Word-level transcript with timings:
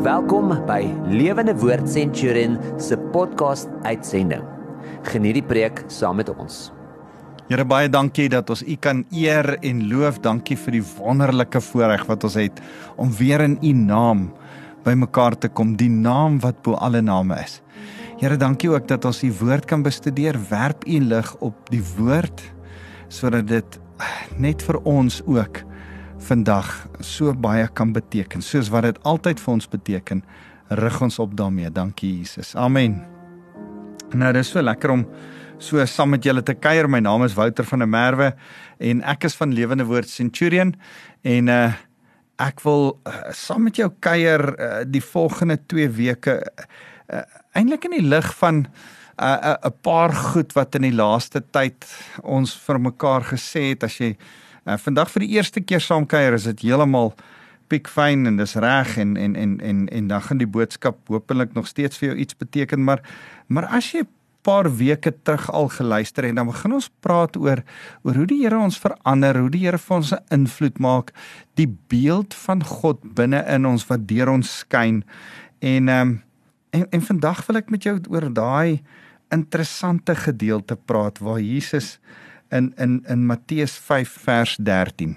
Welkom 0.00 0.48
by 0.64 0.86
Lewende 1.12 1.52
Woord 1.60 1.84
Centurion 1.92 2.54
se 2.80 2.96
podcast 3.12 3.68
uitsending. 3.84 4.40
Geniet 5.04 5.36
die 5.36 5.44
preek 5.44 5.82
saam 5.92 6.16
met 6.16 6.30
ons. 6.32 6.70
Here 7.50 7.66
baie 7.68 7.90
dankie 7.92 8.30
dat 8.32 8.48
ons 8.48 8.62
U 8.64 8.78
kan 8.80 9.02
eer 9.12 9.58
en 9.60 9.82
loof. 9.90 10.22
Dankie 10.24 10.56
vir 10.56 10.78
die 10.78 10.82
wonderlike 10.94 11.60
voorreg 11.68 12.06
wat 12.08 12.24
ons 12.24 12.38
het 12.40 12.64
om 12.96 13.12
weer 13.18 13.44
in 13.44 13.58
U 13.60 13.74
naam 13.76 14.30
bymekaar 14.88 15.36
te 15.36 15.52
kom, 15.52 15.76
die 15.76 15.92
naam 15.92 16.40
wat 16.40 16.64
bo 16.64 16.80
alle 16.80 17.04
name 17.04 17.36
is. 17.44 17.60
Here, 18.24 18.40
dankie 18.40 18.72
ook 18.72 18.88
dat 18.88 19.04
ons 19.04 19.20
U 19.20 19.28
woord 19.42 19.68
kan 19.68 19.84
bestudeer. 19.84 20.40
Werp 20.48 20.88
U 20.88 21.04
lig 21.12 21.34
op 21.44 21.68
die 21.68 21.84
woord 21.98 22.40
sodat 23.12 23.52
dit 23.52 23.80
net 24.40 24.64
vir 24.64 24.80
ons 24.88 25.20
ook 25.28 25.60
vandag 26.20 26.68
so 27.00 27.32
baie 27.34 27.68
kan 27.74 27.92
beteken 27.92 28.42
soos 28.44 28.68
wat 28.72 28.86
dit 28.88 28.98
altyd 29.08 29.40
vir 29.40 29.52
ons 29.52 29.68
beteken 29.68 30.22
rig 30.80 31.00
ons 31.02 31.18
op 31.18 31.34
daarmee. 31.36 31.70
Dankie 31.70 32.18
Jesus. 32.20 32.54
Amen. 32.54 33.00
Nou 34.14 34.32
dis 34.34 34.50
so 34.52 34.62
lekker 34.62 34.92
om 34.94 35.04
so 35.60 35.84
saam 35.86 36.14
met 36.14 36.24
julle 36.24 36.42
te 36.42 36.54
kuier. 36.54 36.88
My 36.88 37.00
naam 37.02 37.24
is 37.26 37.34
Wouter 37.38 37.66
van 37.66 37.84
der 37.84 37.90
Merwe 37.90 38.32
en 38.78 39.02
ek 39.02 39.26
is 39.28 39.36
van 39.38 39.54
Lewende 39.54 39.86
Woord 39.88 40.10
Centurion 40.10 40.74
en 41.22 41.48
uh 41.48 41.70
ek 42.40 42.62
wil 42.64 42.94
uh, 43.04 43.26
saam 43.36 43.66
met 43.66 43.76
jou 43.76 43.90
kuier 44.00 44.40
uh, 44.40 44.68
die 44.88 45.02
volgende 45.04 45.58
2 45.68 45.90
weke 45.92 46.38
uh, 46.40 47.18
eintlik 47.52 47.84
in 47.90 47.98
die 47.98 48.06
lig 48.06 48.30
van 48.38 48.62
'n 48.62 48.68
uh, 49.20 49.56
'n 49.60 49.68
uh, 49.68 49.72
paar 49.84 50.14
goed 50.14 50.54
wat 50.56 50.74
in 50.74 50.88
die 50.88 50.96
laaste 50.96 51.42
tyd 51.52 51.84
ons 52.22 52.56
vir 52.56 52.80
mekaar 52.80 53.28
gesê 53.28 53.76
het. 53.76 53.84
As 53.84 53.98
jy 54.00 54.16
Uh, 54.66 54.76
vandag 54.76 55.10
vir 55.10 55.26
die 55.26 55.34
eerste 55.36 55.60
keer 55.60 55.80
saam 55.80 56.06
kuier 56.06 56.34
is 56.36 56.44
dit 56.44 56.66
heeltemal 56.68 57.14
piekfyn 57.70 58.26
en 58.26 58.36
dis 58.36 58.56
reg 58.60 58.96
en 58.98 59.16
en 59.16 59.36
en 59.36 59.60
en 59.60 59.88
en 59.88 60.08
dan 60.08 60.22
gaan 60.22 60.38
die 60.38 60.50
boodskap 60.50 60.98
hopelik 61.08 61.54
nog 61.54 61.66
steeds 61.66 61.98
vir 61.98 62.10
jou 62.10 62.16
iets 62.18 62.36
beteken 62.36 62.84
maar 62.84 63.02
maar 63.48 63.68
as 63.70 63.92
jy 63.94 64.04
paar 64.42 64.68
weke 64.76 65.12
terug 65.22 65.50
al 65.52 65.68
geluister 65.68 66.24
en 66.24 66.40
dan 66.40 66.48
begin 66.48 66.76
ons 66.78 66.88
praat 67.04 67.36
oor 67.36 67.62
oor 68.02 68.20
hoe 68.20 68.26
die 68.28 68.40
Here 68.42 68.58
ons 68.58 68.78
verander, 68.80 69.36
hoe 69.40 69.52
die 69.52 69.64
Here 69.66 69.78
vir 69.78 69.96
ons 69.96 70.12
'n 70.12 70.24
invloed 70.30 70.78
maak, 70.78 71.12
die 71.56 71.68
beeld 71.88 72.34
van 72.34 72.64
God 72.64 73.14
binne 73.14 73.44
in 73.46 73.66
ons 73.66 73.86
wat 73.88 74.08
deur 74.08 74.28
ons 74.28 74.58
skyn. 74.58 75.04
En 75.60 75.88
ehm 75.88 76.08
um, 76.08 76.22
en 76.72 76.86
en 76.90 77.02
vandag 77.02 77.46
wil 77.46 77.56
ek 77.56 77.70
met 77.70 77.82
jou 77.82 77.98
oor 78.08 78.32
daai 78.32 78.80
interessante 79.30 80.14
gedeelte 80.14 80.76
praat 80.76 81.18
waar 81.18 81.40
Jesus 81.40 81.98
in 82.50 82.72
in 82.78 83.00
in 83.08 83.26
Matteus 83.26 83.76
5 83.78 84.08
vers 84.24 84.56
13. 84.56 85.16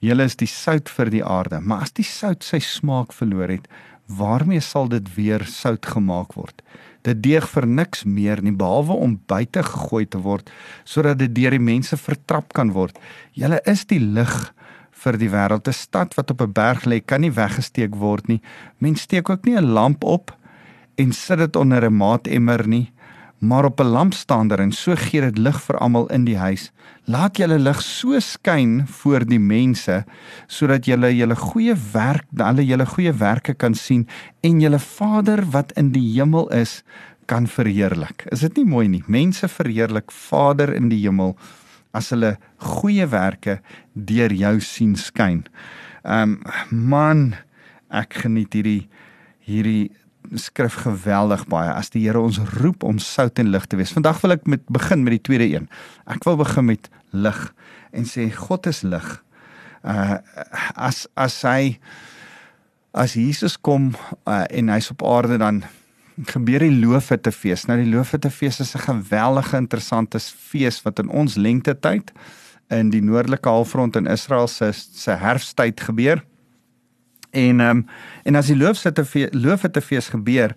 Julle 0.00 0.26
is 0.28 0.36
die 0.36 0.48
sout 0.50 0.90
vir 0.92 1.10
die 1.10 1.24
aarde, 1.24 1.60
maar 1.60 1.86
as 1.86 1.94
die 1.96 2.04
sout 2.04 2.44
sy 2.44 2.60
smaak 2.60 3.14
verloor 3.16 3.48
het, 3.48 3.68
waarmee 4.06 4.60
sal 4.60 4.88
dit 4.92 5.08
weer 5.16 5.44
sout 5.50 5.86
gemaak 5.86 6.36
word? 6.36 6.62
Dit 7.06 7.22
deeg 7.22 7.46
vir 7.48 7.66
niks 7.66 8.04
meer 8.04 8.42
nie 8.42 8.54
behalwe 8.54 8.98
om 9.06 9.18
buite 9.30 9.62
gegooi 9.62 10.04
te 10.10 10.18
word 10.22 10.50
sodat 10.84 11.20
dit 11.22 11.34
deur 11.34 11.54
die 11.54 11.62
mense 11.62 11.96
vertrap 11.96 12.52
kan 12.54 12.72
word. 12.74 12.98
Julle 13.32 13.60
is 13.66 13.86
die 13.86 14.00
lig 14.02 14.34
vir 14.96 15.18
die 15.20 15.30
wêreld. 15.30 15.68
'n 15.68 15.72
Stad 15.72 16.14
wat 16.16 16.30
op 16.30 16.42
'n 16.42 16.52
berg 16.52 16.84
lê, 16.84 17.00
kan 17.00 17.20
nie 17.20 17.30
weggesteek 17.30 17.94
word 17.94 18.28
nie. 18.28 18.40
Mens 18.78 19.02
steek 19.02 19.30
ook 19.30 19.44
nie 19.44 19.56
'n 19.56 19.72
lamp 19.72 20.04
op 20.04 20.34
en 20.96 21.12
sit 21.12 21.38
dit 21.38 21.56
onder 21.56 21.84
'n 21.84 21.96
maatemmer 21.96 22.66
nie 22.68 22.90
maar 23.38 23.64
op 23.64 23.80
'n 23.80 23.92
lampstander 23.92 24.60
en 24.60 24.72
so 24.72 24.94
gee 24.96 25.20
dit 25.20 25.38
lig 25.38 25.62
vir 25.62 25.78
almal 25.78 26.06
in 26.06 26.24
die 26.24 26.38
huis. 26.38 26.72
Laat 27.04 27.36
julle 27.36 27.58
lig 27.58 27.82
so 27.82 28.18
skyn 28.20 28.86
voor 28.86 29.24
die 29.24 29.38
mense 29.38 30.04
sodat 30.46 30.84
julle 30.86 31.16
julle 31.16 31.36
goeie 31.36 31.76
werk, 31.92 32.24
hulle 32.36 32.66
julle 32.66 32.86
goeie 32.86 33.12
werke 33.12 33.54
kan 33.54 33.74
sien 33.74 34.08
en 34.40 34.60
julle 34.60 34.78
Vader 34.78 35.44
wat 35.50 35.72
in 35.72 35.92
die 35.92 36.12
hemel 36.14 36.48
is 36.48 36.82
kan 37.26 37.46
verheerlik. 37.46 38.26
Is 38.30 38.40
dit 38.40 38.56
nie 38.56 38.64
mooi 38.64 38.88
nie? 38.88 39.02
Mense 39.06 39.48
verheerlik 39.48 40.12
Vader 40.12 40.74
in 40.74 40.88
die 40.88 41.00
hemel 41.02 41.36
as 41.92 42.10
hulle 42.10 42.36
goeie 42.56 43.06
werke 43.06 43.60
deur 43.94 44.32
jou 44.32 44.60
sien 44.60 44.96
skyn. 44.96 45.44
Ehm 46.04 46.36
um, 46.36 46.40
man, 46.70 47.34
ek 47.90 48.22
geniet 48.22 48.54
hierdie 48.54 48.88
hierdie 49.46 49.90
skrif 50.34 50.74
geweldig 50.84 51.46
baie 51.48 51.72
as 51.72 51.90
die 51.94 52.02
Here 52.06 52.20
ons 52.20 52.38
roep 52.60 52.84
om 52.84 52.98
sout 52.98 53.38
en 53.38 53.50
lig 53.50 53.66
te 53.66 53.76
wees. 53.76 53.92
Vandag 53.92 54.20
wil 54.24 54.36
ek 54.36 54.46
met 54.46 54.64
begin 54.72 55.04
met 55.04 55.16
die 55.16 55.22
tweede 55.28 55.48
een. 55.48 55.68
Ek 56.06 56.24
wil 56.24 56.36
begin 56.36 56.68
met 56.72 56.90
lig 57.12 57.40
en 57.92 58.04
sê 58.08 58.28
God 58.34 58.66
is 58.66 58.82
lig. 58.82 59.06
Uh 59.84 60.18
as 60.74 61.06
as 61.14 61.42
hy 61.46 61.78
as 62.96 63.14
Jesus 63.14 63.56
kom 63.60 63.92
uh, 64.24 64.44
en 64.48 64.72
hy's 64.72 64.90
op 64.90 65.04
aarde 65.04 65.36
dan 65.38 65.62
gebeur 66.32 66.64
die 66.64 66.72
loofete 66.80 67.32
fees. 67.32 67.66
Nou 67.68 67.76
die 67.82 67.90
loofete 67.90 68.30
fees 68.32 68.60
is 68.60 68.74
'n 68.74 68.86
geweldige 68.88 69.56
interessante 69.56 70.18
fees 70.20 70.82
wat 70.82 70.98
in 70.98 71.08
ons 71.08 71.36
lengte 71.36 71.74
tyd 71.74 72.12
in 72.70 72.90
die 72.90 73.02
noordelike 73.02 73.48
halfrond 73.48 73.96
in 73.96 74.06
Israel 74.06 74.48
se 74.48 74.72
se 74.72 75.10
herfsttyd 75.10 75.80
gebeur. 75.80 76.24
En 77.30 77.60
ehm 77.60 77.76
um, 77.76 77.86
en 78.24 78.34
as 78.34 78.46
die 78.46 78.56
loofsitte 78.56 79.04
loofsitte 79.32 79.80
fees 79.80 80.08
gebeur, 80.08 80.54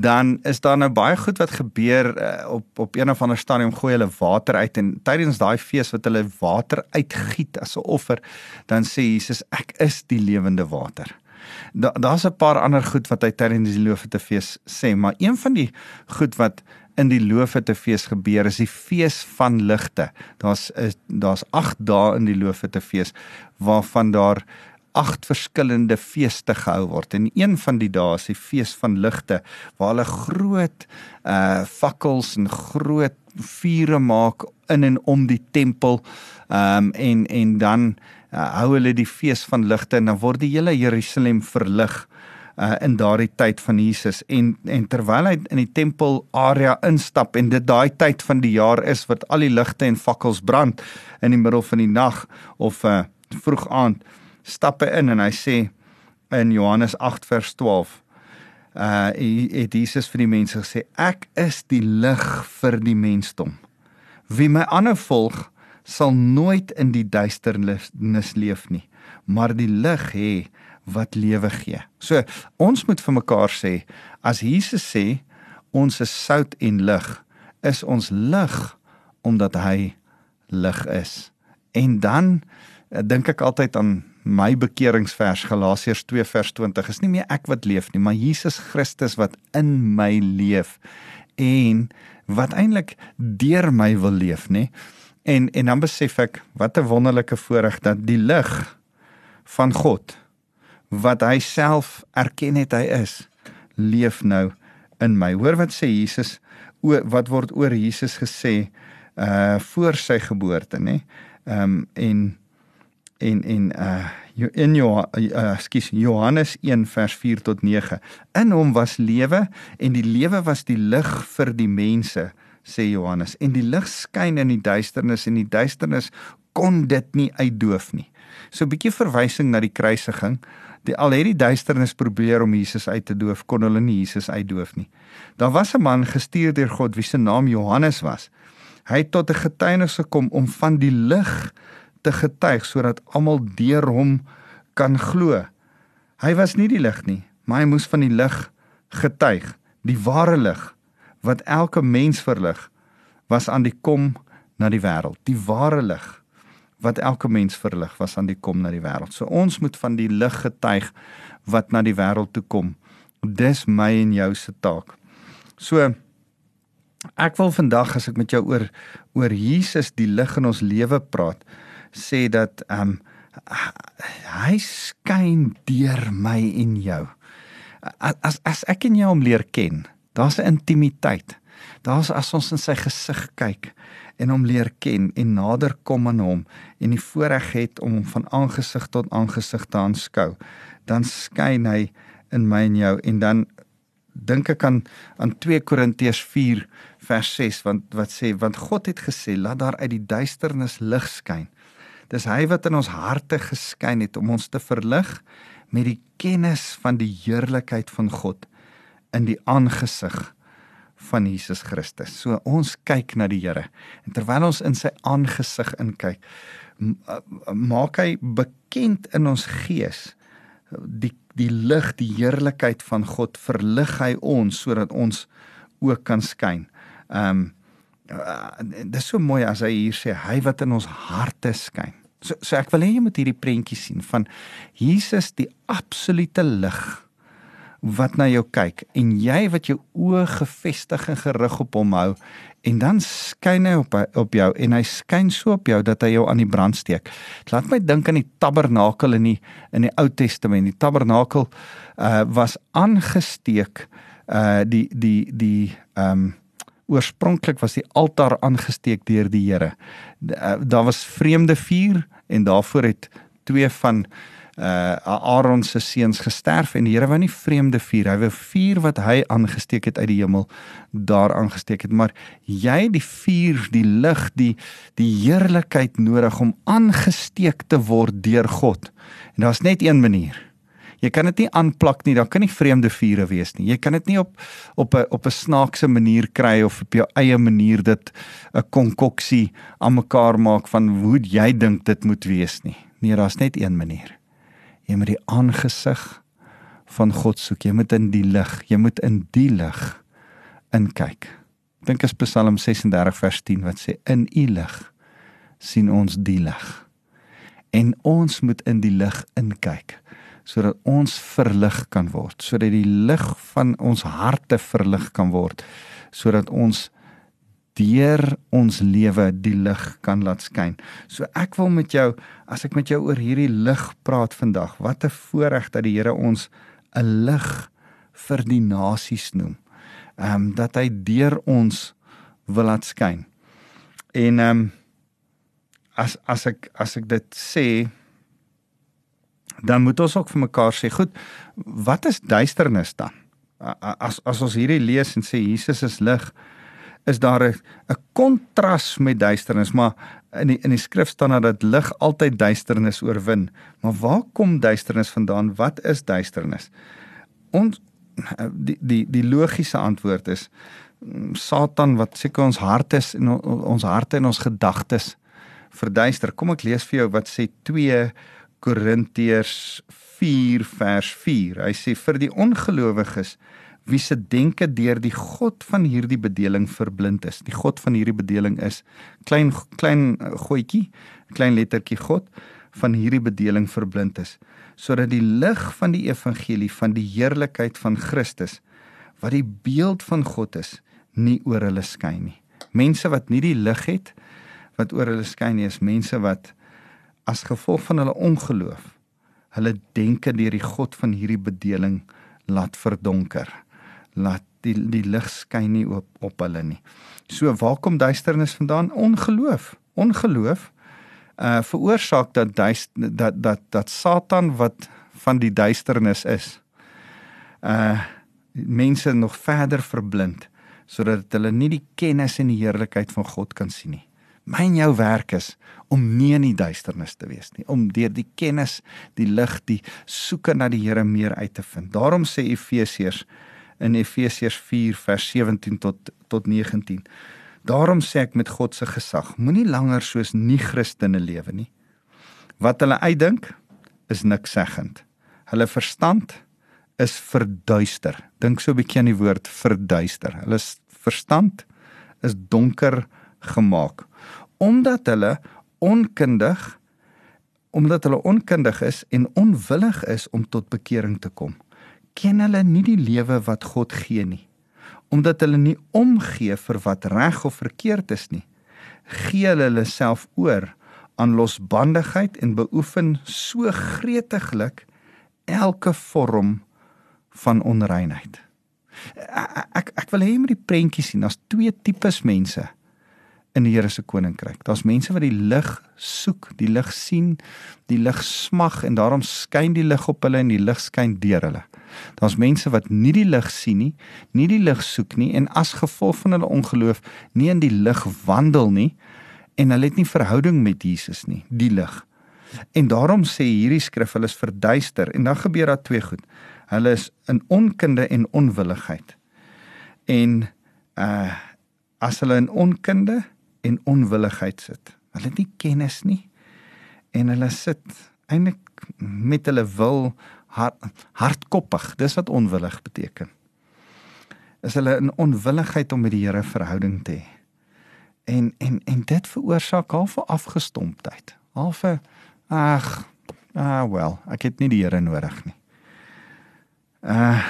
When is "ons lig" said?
77.84-78.56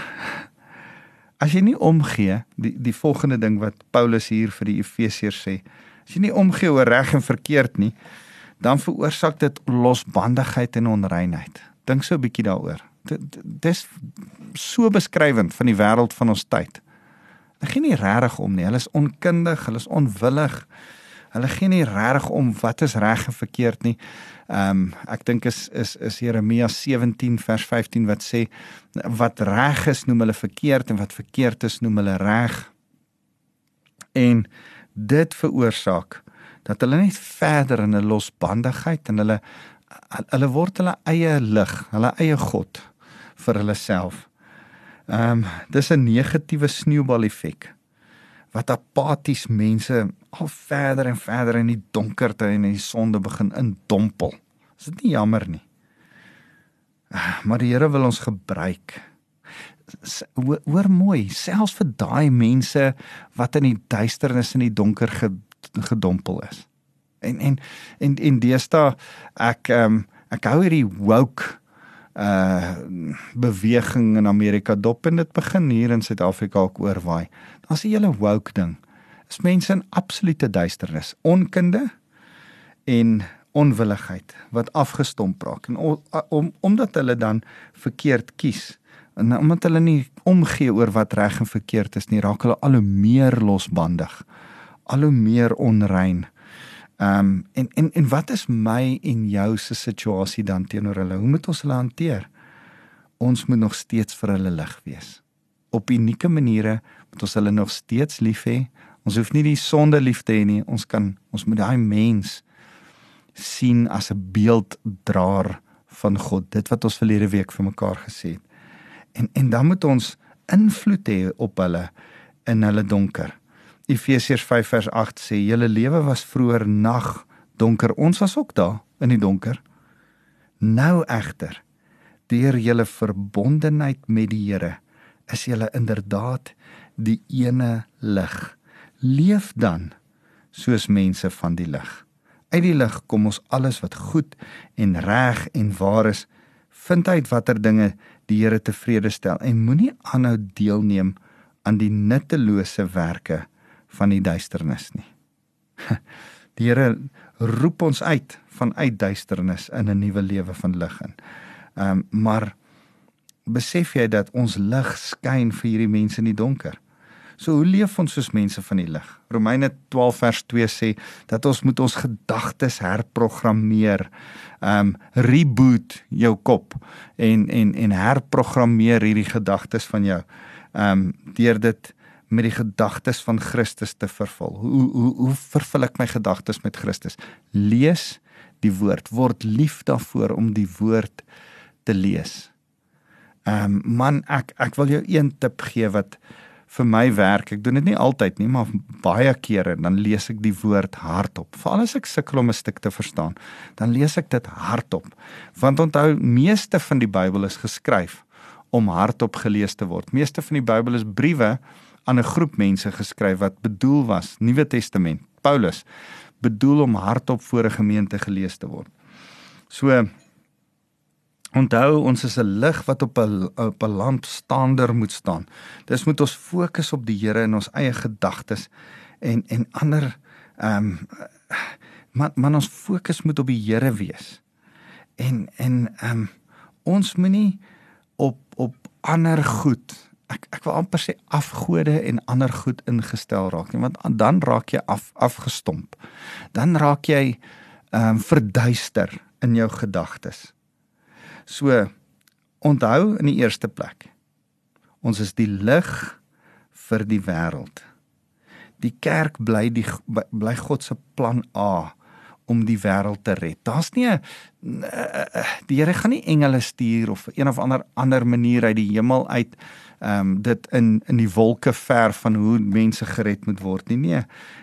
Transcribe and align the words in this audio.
as 1.38 1.52
jy 1.52 1.60
nie 1.60 1.78
omgee, 1.78 2.44
die 2.56 2.74
die 2.82 2.94
volgende 2.94 3.38
ding 3.38 3.58
wat 3.58 3.74
Paulus 3.90 4.28
hier 4.28 4.50
vir 4.50 4.66
die 4.66 4.78
Efesiërs 4.78 5.42
sê, 5.46 5.62
as 6.08 6.16
jy 6.16 6.24
nie 6.24 6.32
omgee 6.34 6.72
oor 6.72 6.88
reg 6.88 7.12
en 7.14 7.22
verkeerd 7.22 7.76
nie, 7.78 7.92
dan 8.64 8.80
veroorsaak 8.80 9.38
dit 9.38 9.60
losbandigheid 9.68 10.76
en 10.80 10.88
onreinheid. 10.96 11.60
Dink 11.84 12.04
so 12.04 12.14
'n 12.14 12.20
bietjie 12.20 12.44
daaroor. 12.44 12.80
Dis 13.44 13.86
so 14.54 14.90
beskrywend 14.90 15.54
van 15.54 15.66
die 15.66 15.76
wêreld 15.76 16.12
van 16.12 16.28
ons 16.28 16.44
tyd. 16.48 16.80
Hulle 17.58 17.72
gee 17.72 17.80
nie 17.80 17.94
regtig 17.94 18.38
om 18.38 18.54
nie. 18.54 18.64
Hulle 18.64 18.76
is 18.76 18.90
onkundig, 18.90 19.64
hulle 19.66 19.76
is 19.76 19.86
onwillig. 19.86 20.66
Hulle 21.30 21.48
gee 21.48 21.68
nie 21.68 21.84
regtig 21.84 22.28
om 22.28 22.54
wat 22.60 22.80
is 22.80 22.94
reg 22.94 23.26
en 23.26 23.32
verkeerd 23.32 23.82
nie. 23.82 23.96
Ehm 24.48 24.70
um, 24.70 24.94
ek 25.06 25.24
dink 25.24 25.44
is 25.44 25.68
is 25.68 25.96
is 25.96 26.18
Jeremia 26.18 26.68
17 26.68 27.38
vers 27.38 27.64
15 27.64 28.06
wat 28.06 28.22
sê 28.24 28.46
wat 28.92 29.40
reg 29.40 29.86
is 29.86 30.04
noem 30.04 30.20
hulle 30.24 30.34
verkeerd 30.34 30.90
en 30.90 30.96
wat 30.96 31.12
verkeerd 31.12 31.64
is 31.64 31.80
noem 31.80 31.96
hulle 31.96 32.16
reg. 32.16 32.72
En 34.12 34.46
dit 35.06 35.34
veroorsaak 35.34 36.22
dat 36.68 36.80
hulle 36.84 37.00
net 37.00 37.16
verder 37.16 37.80
in 37.80 37.96
'n 37.96 38.06
losbandigheid 38.06 39.08
en 39.08 39.18
hulle 39.18 39.40
hulle 40.32 40.48
word 40.48 40.78
hulle 40.78 40.96
eie 41.04 41.40
lig, 41.40 41.72
hulle 41.90 42.12
eie 42.18 42.36
god 42.36 42.82
vir 43.36 43.54
hulle 43.54 43.74
self. 43.74 44.28
Ehm 45.08 45.30
um, 45.30 45.44
dis 45.70 45.90
'n 45.90 46.04
negatiewe 46.04 46.68
sneeubal 46.68 47.24
effek 47.24 47.74
wat 48.52 48.70
apaties 48.70 49.46
mense 49.46 50.08
al 50.30 50.48
verder 50.48 51.06
en 51.06 51.16
verder 51.16 51.56
in 51.56 51.66
die 51.66 51.82
donkerte 51.90 52.44
en 52.44 52.64
in 52.64 52.72
die 52.72 52.82
sonde 52.82 53.20
begin 53.20 53.52
indompel. 53.56 54.34
Is 54.78 54.84
dit 54.84 55.02
nie 55.02 55.12
jammer 55.12 55.48
nie? 55.48 55.64
Maar 57.44 57.58
die 57.58 57.72
Here 57.72 57.88
wil 57.90 58.04
ons 58.04 58.20
gebruik. 58.24 59.00
Hoor 60.34 60.90
mooi, 60.90 61.28
selfs 61.28 61.76
vir 61.78 61.92
daai 61.96 62.30
mense 62.30 62.94
wat 63.38 63.56
in 63.56 63.62
die 63.62 63.78
duisternis 63.88 64.54
en 64.54 64.66
die 64.66 64.72
donker 64.72 65.12
gedompel 65.90 66.42
is. 66.50 66.66
En 67.24 67.38
en 67.40 67.58
en 67.98 68.16
en 68.16 68.40
deesdae 68.40 68.94
ek 69.34 69.72
ehm 69.72 69.84
um, 69.84 70.04
ek 70.28 70.44
hou 70.44 70.60
hierdie 70.60 70.84
woke 70.84 71.56
uh 72.18 72.76
beweging 73.34 74.16
in 74.18 74.26
Amerika 74.26 74.74
dop 74.74 75.06
en 75.06 75.16
dit 75.16 75.32
begin 75.32 75.70
hier 75.70 75.90
in 75.94 76.02
Suid-Afrika 76.02 76.66
ook 76.66 76.80
oorwaai. 76.80 77.28
Daar's 77.68 77.84
'n 77.84 77.88
hele 77.88 78.12
woke 78.12 78.52
ding. 78.52 78.76
Is 79.28 79.40
mense 79.40 79.72
in 79.72 79.84
absolute 79.90 80.50
duisternis, 80.50 81.14
onkunde 81.22 81.90
en 82.84 83.22
onwilligheid 83.52 84.36
wat 84.50 84.72
afgestomp 84.72 85.42
raak 85.42 85.68
en 85.68 85.76
om 86.28 86.52
omdat 86.60 86.94
hulle 86.94 87.16
dan 87.16 87.42
verkeerd 87.72 88.32
kies 88.36 88.77
en 89.18 89.36
omdat 89.36 89.66
hulle 89.66 89.80
nie 89.82 90.06
omgee 90.28 90.72
oor 90.74 90.92
wat 90.94 91.12
reg 91.18 91.40
en 91.42 91.50
verkeerd 91.50 91.96
is 91.98 92.08
nie, 92.12 92.22
raak 92.22 92.44
hulle 92.46 92.58
al 92.64 92.78
hoe 92.78 92.84
meer 92.84 93.38
losbandig, 93.42 94.12
al 94.86 95.06
hoe 95.08 95.14
meer 95.14 95.54
onrein. 95.54 96.26
Ehm 96.98 97.18
um, 97.18 97.44
en 97.52 97.68
en 97.74 97.92
en 97.92 98.08
wat 98.08 98.30
is 98.34 98.46
my 98.46 98.98
en 99.02 99.28
jou 99.30 99.56
se 99.56 99.74
situasie 99.74 100.44
dan 100.44 100.64
teenoor 100.66 100.96
hulle? 100.98 101.16
Hoe 101.16 101.28
moet 101.28 101.46
ons 101.48 101.62
hulle 101.62 101.74
hanteer? 101.74 102.28
Ons 103.18 103.46
moet 103.46 103.58
nog 103.58 103.74
steeds 103.74 104.14
vir 104.18 104.34
hulle 104.34 104.50
lig 104.50 104.80
wees. 104.84 105.22
Op 105.70 105.90
unieke 105.90 106.28
maniere 106.28 106.80
moet 107.12 107.22
ons 107.22 107.34
hulle 107.34 107.50
nog 107.50 107.70
steeds 107.70 108.20
lief 108.20 108.44
hê. 108.46 108.66
Ons 109.06 109.16
hoef 109.16 109.32
nie 109.32 109.42
die 109.42 109.56
sonde 109.56 110.00
lief 110.00 110.22
te 110.22 110.40
hê 110.40 110.44
nie. 110.44 110.62
Ons 110.66 110.86
kan 110.86 111.16
ons 111.30 111.44
moet 111.44 111.58
daai 111.58 111.78
mens 111.78 112.42
sien 113.34 113.86
as 113.88 114.10
'n 114.10 114.30
beelddraer 114.32 115.60
van 115.86 116.18
God. 116.18 116.50
Dit 116.50 116.68
wat 116.68 116.84
ons 116.84 116.98
verlede 116.98 117.28
week 117.28 117.52
vir 117.52 117.64
mekaar 117.64 117.96
gesê 118.06 118.32
het. 118.32 118.47
En 119.18 119.28
en 119.32 119.50
dan 119.50 119.66
moet 119.66 119.84
ons 119.84 120.14
invloed 120.52 121.08
hê 121.10 121.20
op 121.36 121.58
hulle 121.58 121.88
in 122.48 122.62
hulle 122.62 122.84
donker. 122.86 123.34
Efesiërs 123.88 124.44
5 124.44 124.74
vers 124.74 124.90
8 124.90 125.20
sê 125.20 125.38
julle 125.40 125.68
lewe 125.68 126.02
was 126.06 126.24
vroeër 126.28 126.66
nag 126.68 127.24
donker. 127.58 127.94
Ons 127.96 128.20
was 128.22 128.36
ook 128.38 128.54
daar 128.54 128.82
in 129.00 129.12
die 129.14 129.20
donker. 129.20 129.60
Nou 130.58 131.02
egter 131.06 131.62
deur 132.28 132.58
julle 132.60 132.84
verbondenheid 132.84 134.02
met 134.06 134.28
die 134.30 134.42
Here 134.50 134.74
is 135.32 135.46
julle 135.48 135.70
inderdaad 135.76 136.52
die 136.96 137.22
ene 137.32 137.86
lig. 138.04 138.36
Leef 139.00 139.52
dan 139.56 139.92
soos 140.50 140.88
mense 140.92 141.30
van 141.30 141.56
die 141.56 141.68
lig. 141.68 141.88
Uit 142.52 142.64
die 142.64 142.74
lig 142.76 143.00
kom 143.06 143.28
ons 143.28 143.40
alles 143.48 143.80
wat 143.84 143.96
goed 144.10 144.36
en 144.76 144.96
reg 145.04 145.46
en 145.52 145.72
waar 145.78 146.10
is. 146.12 146.26
Vind 146.88 147.08
uit 147.08 147.28
watter 147.28 147.60
dinge 147.60 147.94
die 148.28 148.42
Here 148.42 148.60
tevrede 148.60 149.10
stel 149.10 149.40
en 149.44 149.64
moenie 149.64 149.92
aanhou 150.12 150.36
deelneem 150.58 151.14
aan 151.68 151.78
die 151.80 151.90
nuttelose 151.90 152.86
werke 152.94 153.46
van 153.98 154.12
die 154.12 154.20
duisternis 154.20 154.90
nie. 154.96 155.08
Die 156.58 156.66
Here 156.66 156.96
roep 157.38 157.82
ons 157.86 158.02
uit 158.02 158.34
van 158.58 158.72
uit 158.74 158.96
duisternis 158.98 159.68
in 159.68 159.86
'n 159.86 159.98
nuwe 159.98 160.22
lewe 160.22 160.54
van 160.54 160.76
lig 160.76 161.00
in. 161.02 161.14
Ehm 161.76 161.90
um, 161.90 162.06
maar 162.10 162.56
besef 163.44 163.94
jy 163.94 164.08
dat 164.08 164.30
ons 164.30 164.56
lig 164.56 164.96
skyn 164.98 165.52
vir 165.52 165.70
hierdie 165.70 165.88
mense 165.88 166.18
in 166.18 166.24
die 166.24 166.34
donker? 166.34 166.80
So 167.38 167.60
hoe 167.60 167.66
leef 167.66 167.94
ons 168.02 168.16
soos 168.16 168.32
mense 168.34 168.62
van 168.66 168.80
die 168.80 168.88
lig? 168.90 169.06
Romeine 169.30 169.70
12 169.94 170.16
vers 170.24 170.40
2 170.50 170.66
sê 170.72 170.88
dat 171.30 171.46
ons 171.46 171.60
moet 171.62 171.80
ons 171.84 171.94
gedagtes 172.02 172.80
herprogrammeer. 172.82 174.08
Um, 174.58 174.96
reboot 175.14 176.00
jou 176.10 176.34
kop 176.42 176.74
en 177.14 177.46
en 177.46 177.70
en 177.78 177.94
herprogrammeer 177.94 179.06
hierdie 179.06 179.28
gedagtes 179.28 179.86
van 179.86 180.08
jou. 180.08 180.18
Um, 180.74 181.12
deur 181.38 181.62
dit 181.62 181.92
met 182.28 182.44
die 182.44 182.56
gedagtes 182.56 183.22
van 183.24 183.38
Christus 183.40 183.94
te 183.94 184.08
vervul. 184.10 184.58
Hoe 184.58 184.88
hoe 184.92 185.12
hoe 185.22 185.36
vervul 185.38 185.86
ek 185.86 186.02
my 186.02 186.08
gedagtes 186.10 186.58
met 186.66 186.76
Christus? 186.76 187.16
Lees 187.54 188.18
die 188.66 188.74
woord, 188.74 189.12
word 189.14 189.46
lief 189.46 189.84
daarvoor 189.86 190.34
om 190.34 190.50
die 190.58 190.66
woord 190.80 191.22
te 191.86 191.94
lees. 191.94 192.48
Ehm 193.46 193.78
um, 193.78 193.96
man, 194.02 194.20
ek 194.26 194.50
ek 194.58 194.74
wil 194.76 194.90
jou 194.90 195.02
een 195.06 195.30
tip 195.38 195.62
gee 195.70 195.86
wat 195.94 196.18
vir 196.68 196.84
my 196.86 197.06
werk. 197.16 197.52
Ek 197.56 197.62
doen 197.64 197.78
dit 197.80 197.88
nie 197.90 197.96
altyd 197.96 198.38
nie, 198.38 198.48
maar 198.52 198.68
baie 199.02 199.32
kere 199.34 199.76
dan 199.80 199.98
lees 200.02 200.28
ek 200.30 200.42
die 200.44 200.54
woord 200.62 201.00
hardop. 201.00 201.56
Veral 201.56 201.86
as 201.86 201.96
ek 201.96 202.06
sukkel 202.06 202.42
om 202.42 202.48
'n 202.48 202.56
stuk 202.56 202.80
te 202.80 202.90
verstaan, 202.90 203.34
dan 203.76 203.92
lees 203.92 204.18
ek 204.18 204.30
dit 204.30 204.46
hardop. 204.46 205.06
Want 205.60 205.80
onthou, 205.80 206.16
meeste 206.20 206.78
van 206.78 206.98
die 206.98 207.08
Bybel 207.08 207.44
is 207.44 207.56
geskryf 207.56 208.24
om 208.70 208.88
hardop 208.88 209.36
gelees 209.36 209.74
te 209.74 209.86
word. 209.86 210.12
Meeste 210.12 210.42
van 210.42 210.54
die 210.54 210.66
Bybel 210.72 210.94
is 210.94 211.04
briewe 211.04 211.58
aan 212.04 212.18
'n 212.18 212.24
groep 212.24 212.56
mense 212.56 212.90
geskryf 212.92 213.38
wat 213.38 213.60
bedoel 213.62 214.06
was 214.06 214.36
Nuwe 214.40 214.66
Testament. 214.66 215.20
Paulus 215.42 215.84
bedoel 216.40 216.82
om 216.82 216.94
hardop 216.94 217.42
voor 217.42 217.64
'n 217.64 217.70
gemeente 217.70 218.18
gelees 218.18 218.56
te 218.56 218.66
word. 218.66 218.88
So 219.68 220.08
onthou 221.58 222.02
ons 222.06 222.24
is 222.24 222.38
'n 222.38 222.58
lig 222.62 222.84
wat 222.86 223.02
op 223.02 223.18
'n 223.18 223.50
op 223.56 223.82
'n 223.82 223.96
lamp 223.96 224.24
staander 224.24 224.94
moet 224.94 225.12
staan. 225.12 225.46
Dis 225.84 226.04
moet 226.04 226.20
ons 226.20 226.34
fokus 226.34 226.92
op 226.92 227.06
die 227.06 227.18
Here 227.18 227.42
in 227.42 227.54
ons 227.54 227.70
eie 227.72 227.92
gedagtes 227.92 228.68
en 229.20 229.44
en 229.46 229.66
ander 229.70 230.18
ehm 230.56 230.76
um, 230.76 230.98
man 232.12 232.30
man 232.34 232.54
ons 232.54 232.68
fokus 232.68 233.22
moet 233.22 233.38
op 233.38 233.46
die 233.46 233.62
Here 233.62 233.92
wees. 233.92 234.40
En 235.16 235.48
en 235.56 235.94
ehm 235.96 236.10
um, 236.10 236.28
ons 236.82 237.14
moenie 237.14 237.58
op 238.16 238.38
op 238.56 238.74
ander 239.00 239.44
goed 239.44 240.08
ek 240.26 240.46
ek 240.50 240.64
wil 240.64 240.72
amper 240.72 241.00
sê 241.00 241.14
afgode 241.26 242.00
en 242.00 242.24
ander 242.24 242.52
goed 242.52 242.82
ingestel 242.84 243.50
raak 243.50 243.72
nie 243.72 243.80
want 243.80 243.98
dan 244.18 244.40
raak 244.40 244.70
jy 244.70 244.80
af 244.86 245.10
afgestomp. 245.14 245.96
Dan 246.52 246.76
raak 246.76 247.04
jy 247.04 247.38
ehm 247.90 248.08
um, 248.08 248.20
verduister 248.20 249.20
in 249.40 249.54
jou 249.54 249.68
gedagtes. 249.68 250.52
So 251.48 251.72
onthou 252.58 253.16
in 253.16 253.30
die 253.30 253.38
eerste 253.40 253.70
plek. 253.72 254.10
Ons 255.00 255.22
is 255.24 255.32
die 255.38 255.48
lig 255.48 255.88
vir 256.88 257.04
die 257.08 257.20
wêreld. 257.24 257.80
Die 258.82 258.92
kerk 259.00 259.38
bly 259.40 259.68
die 259.72 259.86
bly 260.06 260.54
God 260.58 260.84
se 260.84 260.98
plan 261.16 261.40
A 261.56 261.94
om 262.48 262.66
die 262.68 262.76
wêreld 262.80 263.24
te 263.24 263.34
red. 263.38 263.58
Daar's 263.64 263.90
nie 263.96 264.06
'n 264.08 264.20
die 265.66 265.80
Here 265.80 265.94
gaan 265.94 266.10
nie 266.10 266.24
engele 266.24 266.60
stuur 266.60 267.10
of 267.10 267.28
een 267.34 267.48
of 267.48 267.58
ander 267.58 267.84
ander 267.94 268.26
manier 268.26 268.64
uit 268.64 268.76
die 268.76 268.92
hemel 268.92 269.28
uit 269.28 269.56
ehm 270.00 270.20
um, 270.20 270.42
dit 270.42 270.66
in 270.72 271.02
in 271.06 271.16
die 271.16 271.32
wolke 271.32 271.72
ver 271.72 272.12
van 272.12 272.34
hoe 272.34 272.58
mense 272.58 273.06
gered 273.06 273.46
moet 273.46 273.60
word 273.60 273.88
nie. 273.88 273.96
Nee, 273.96 274.22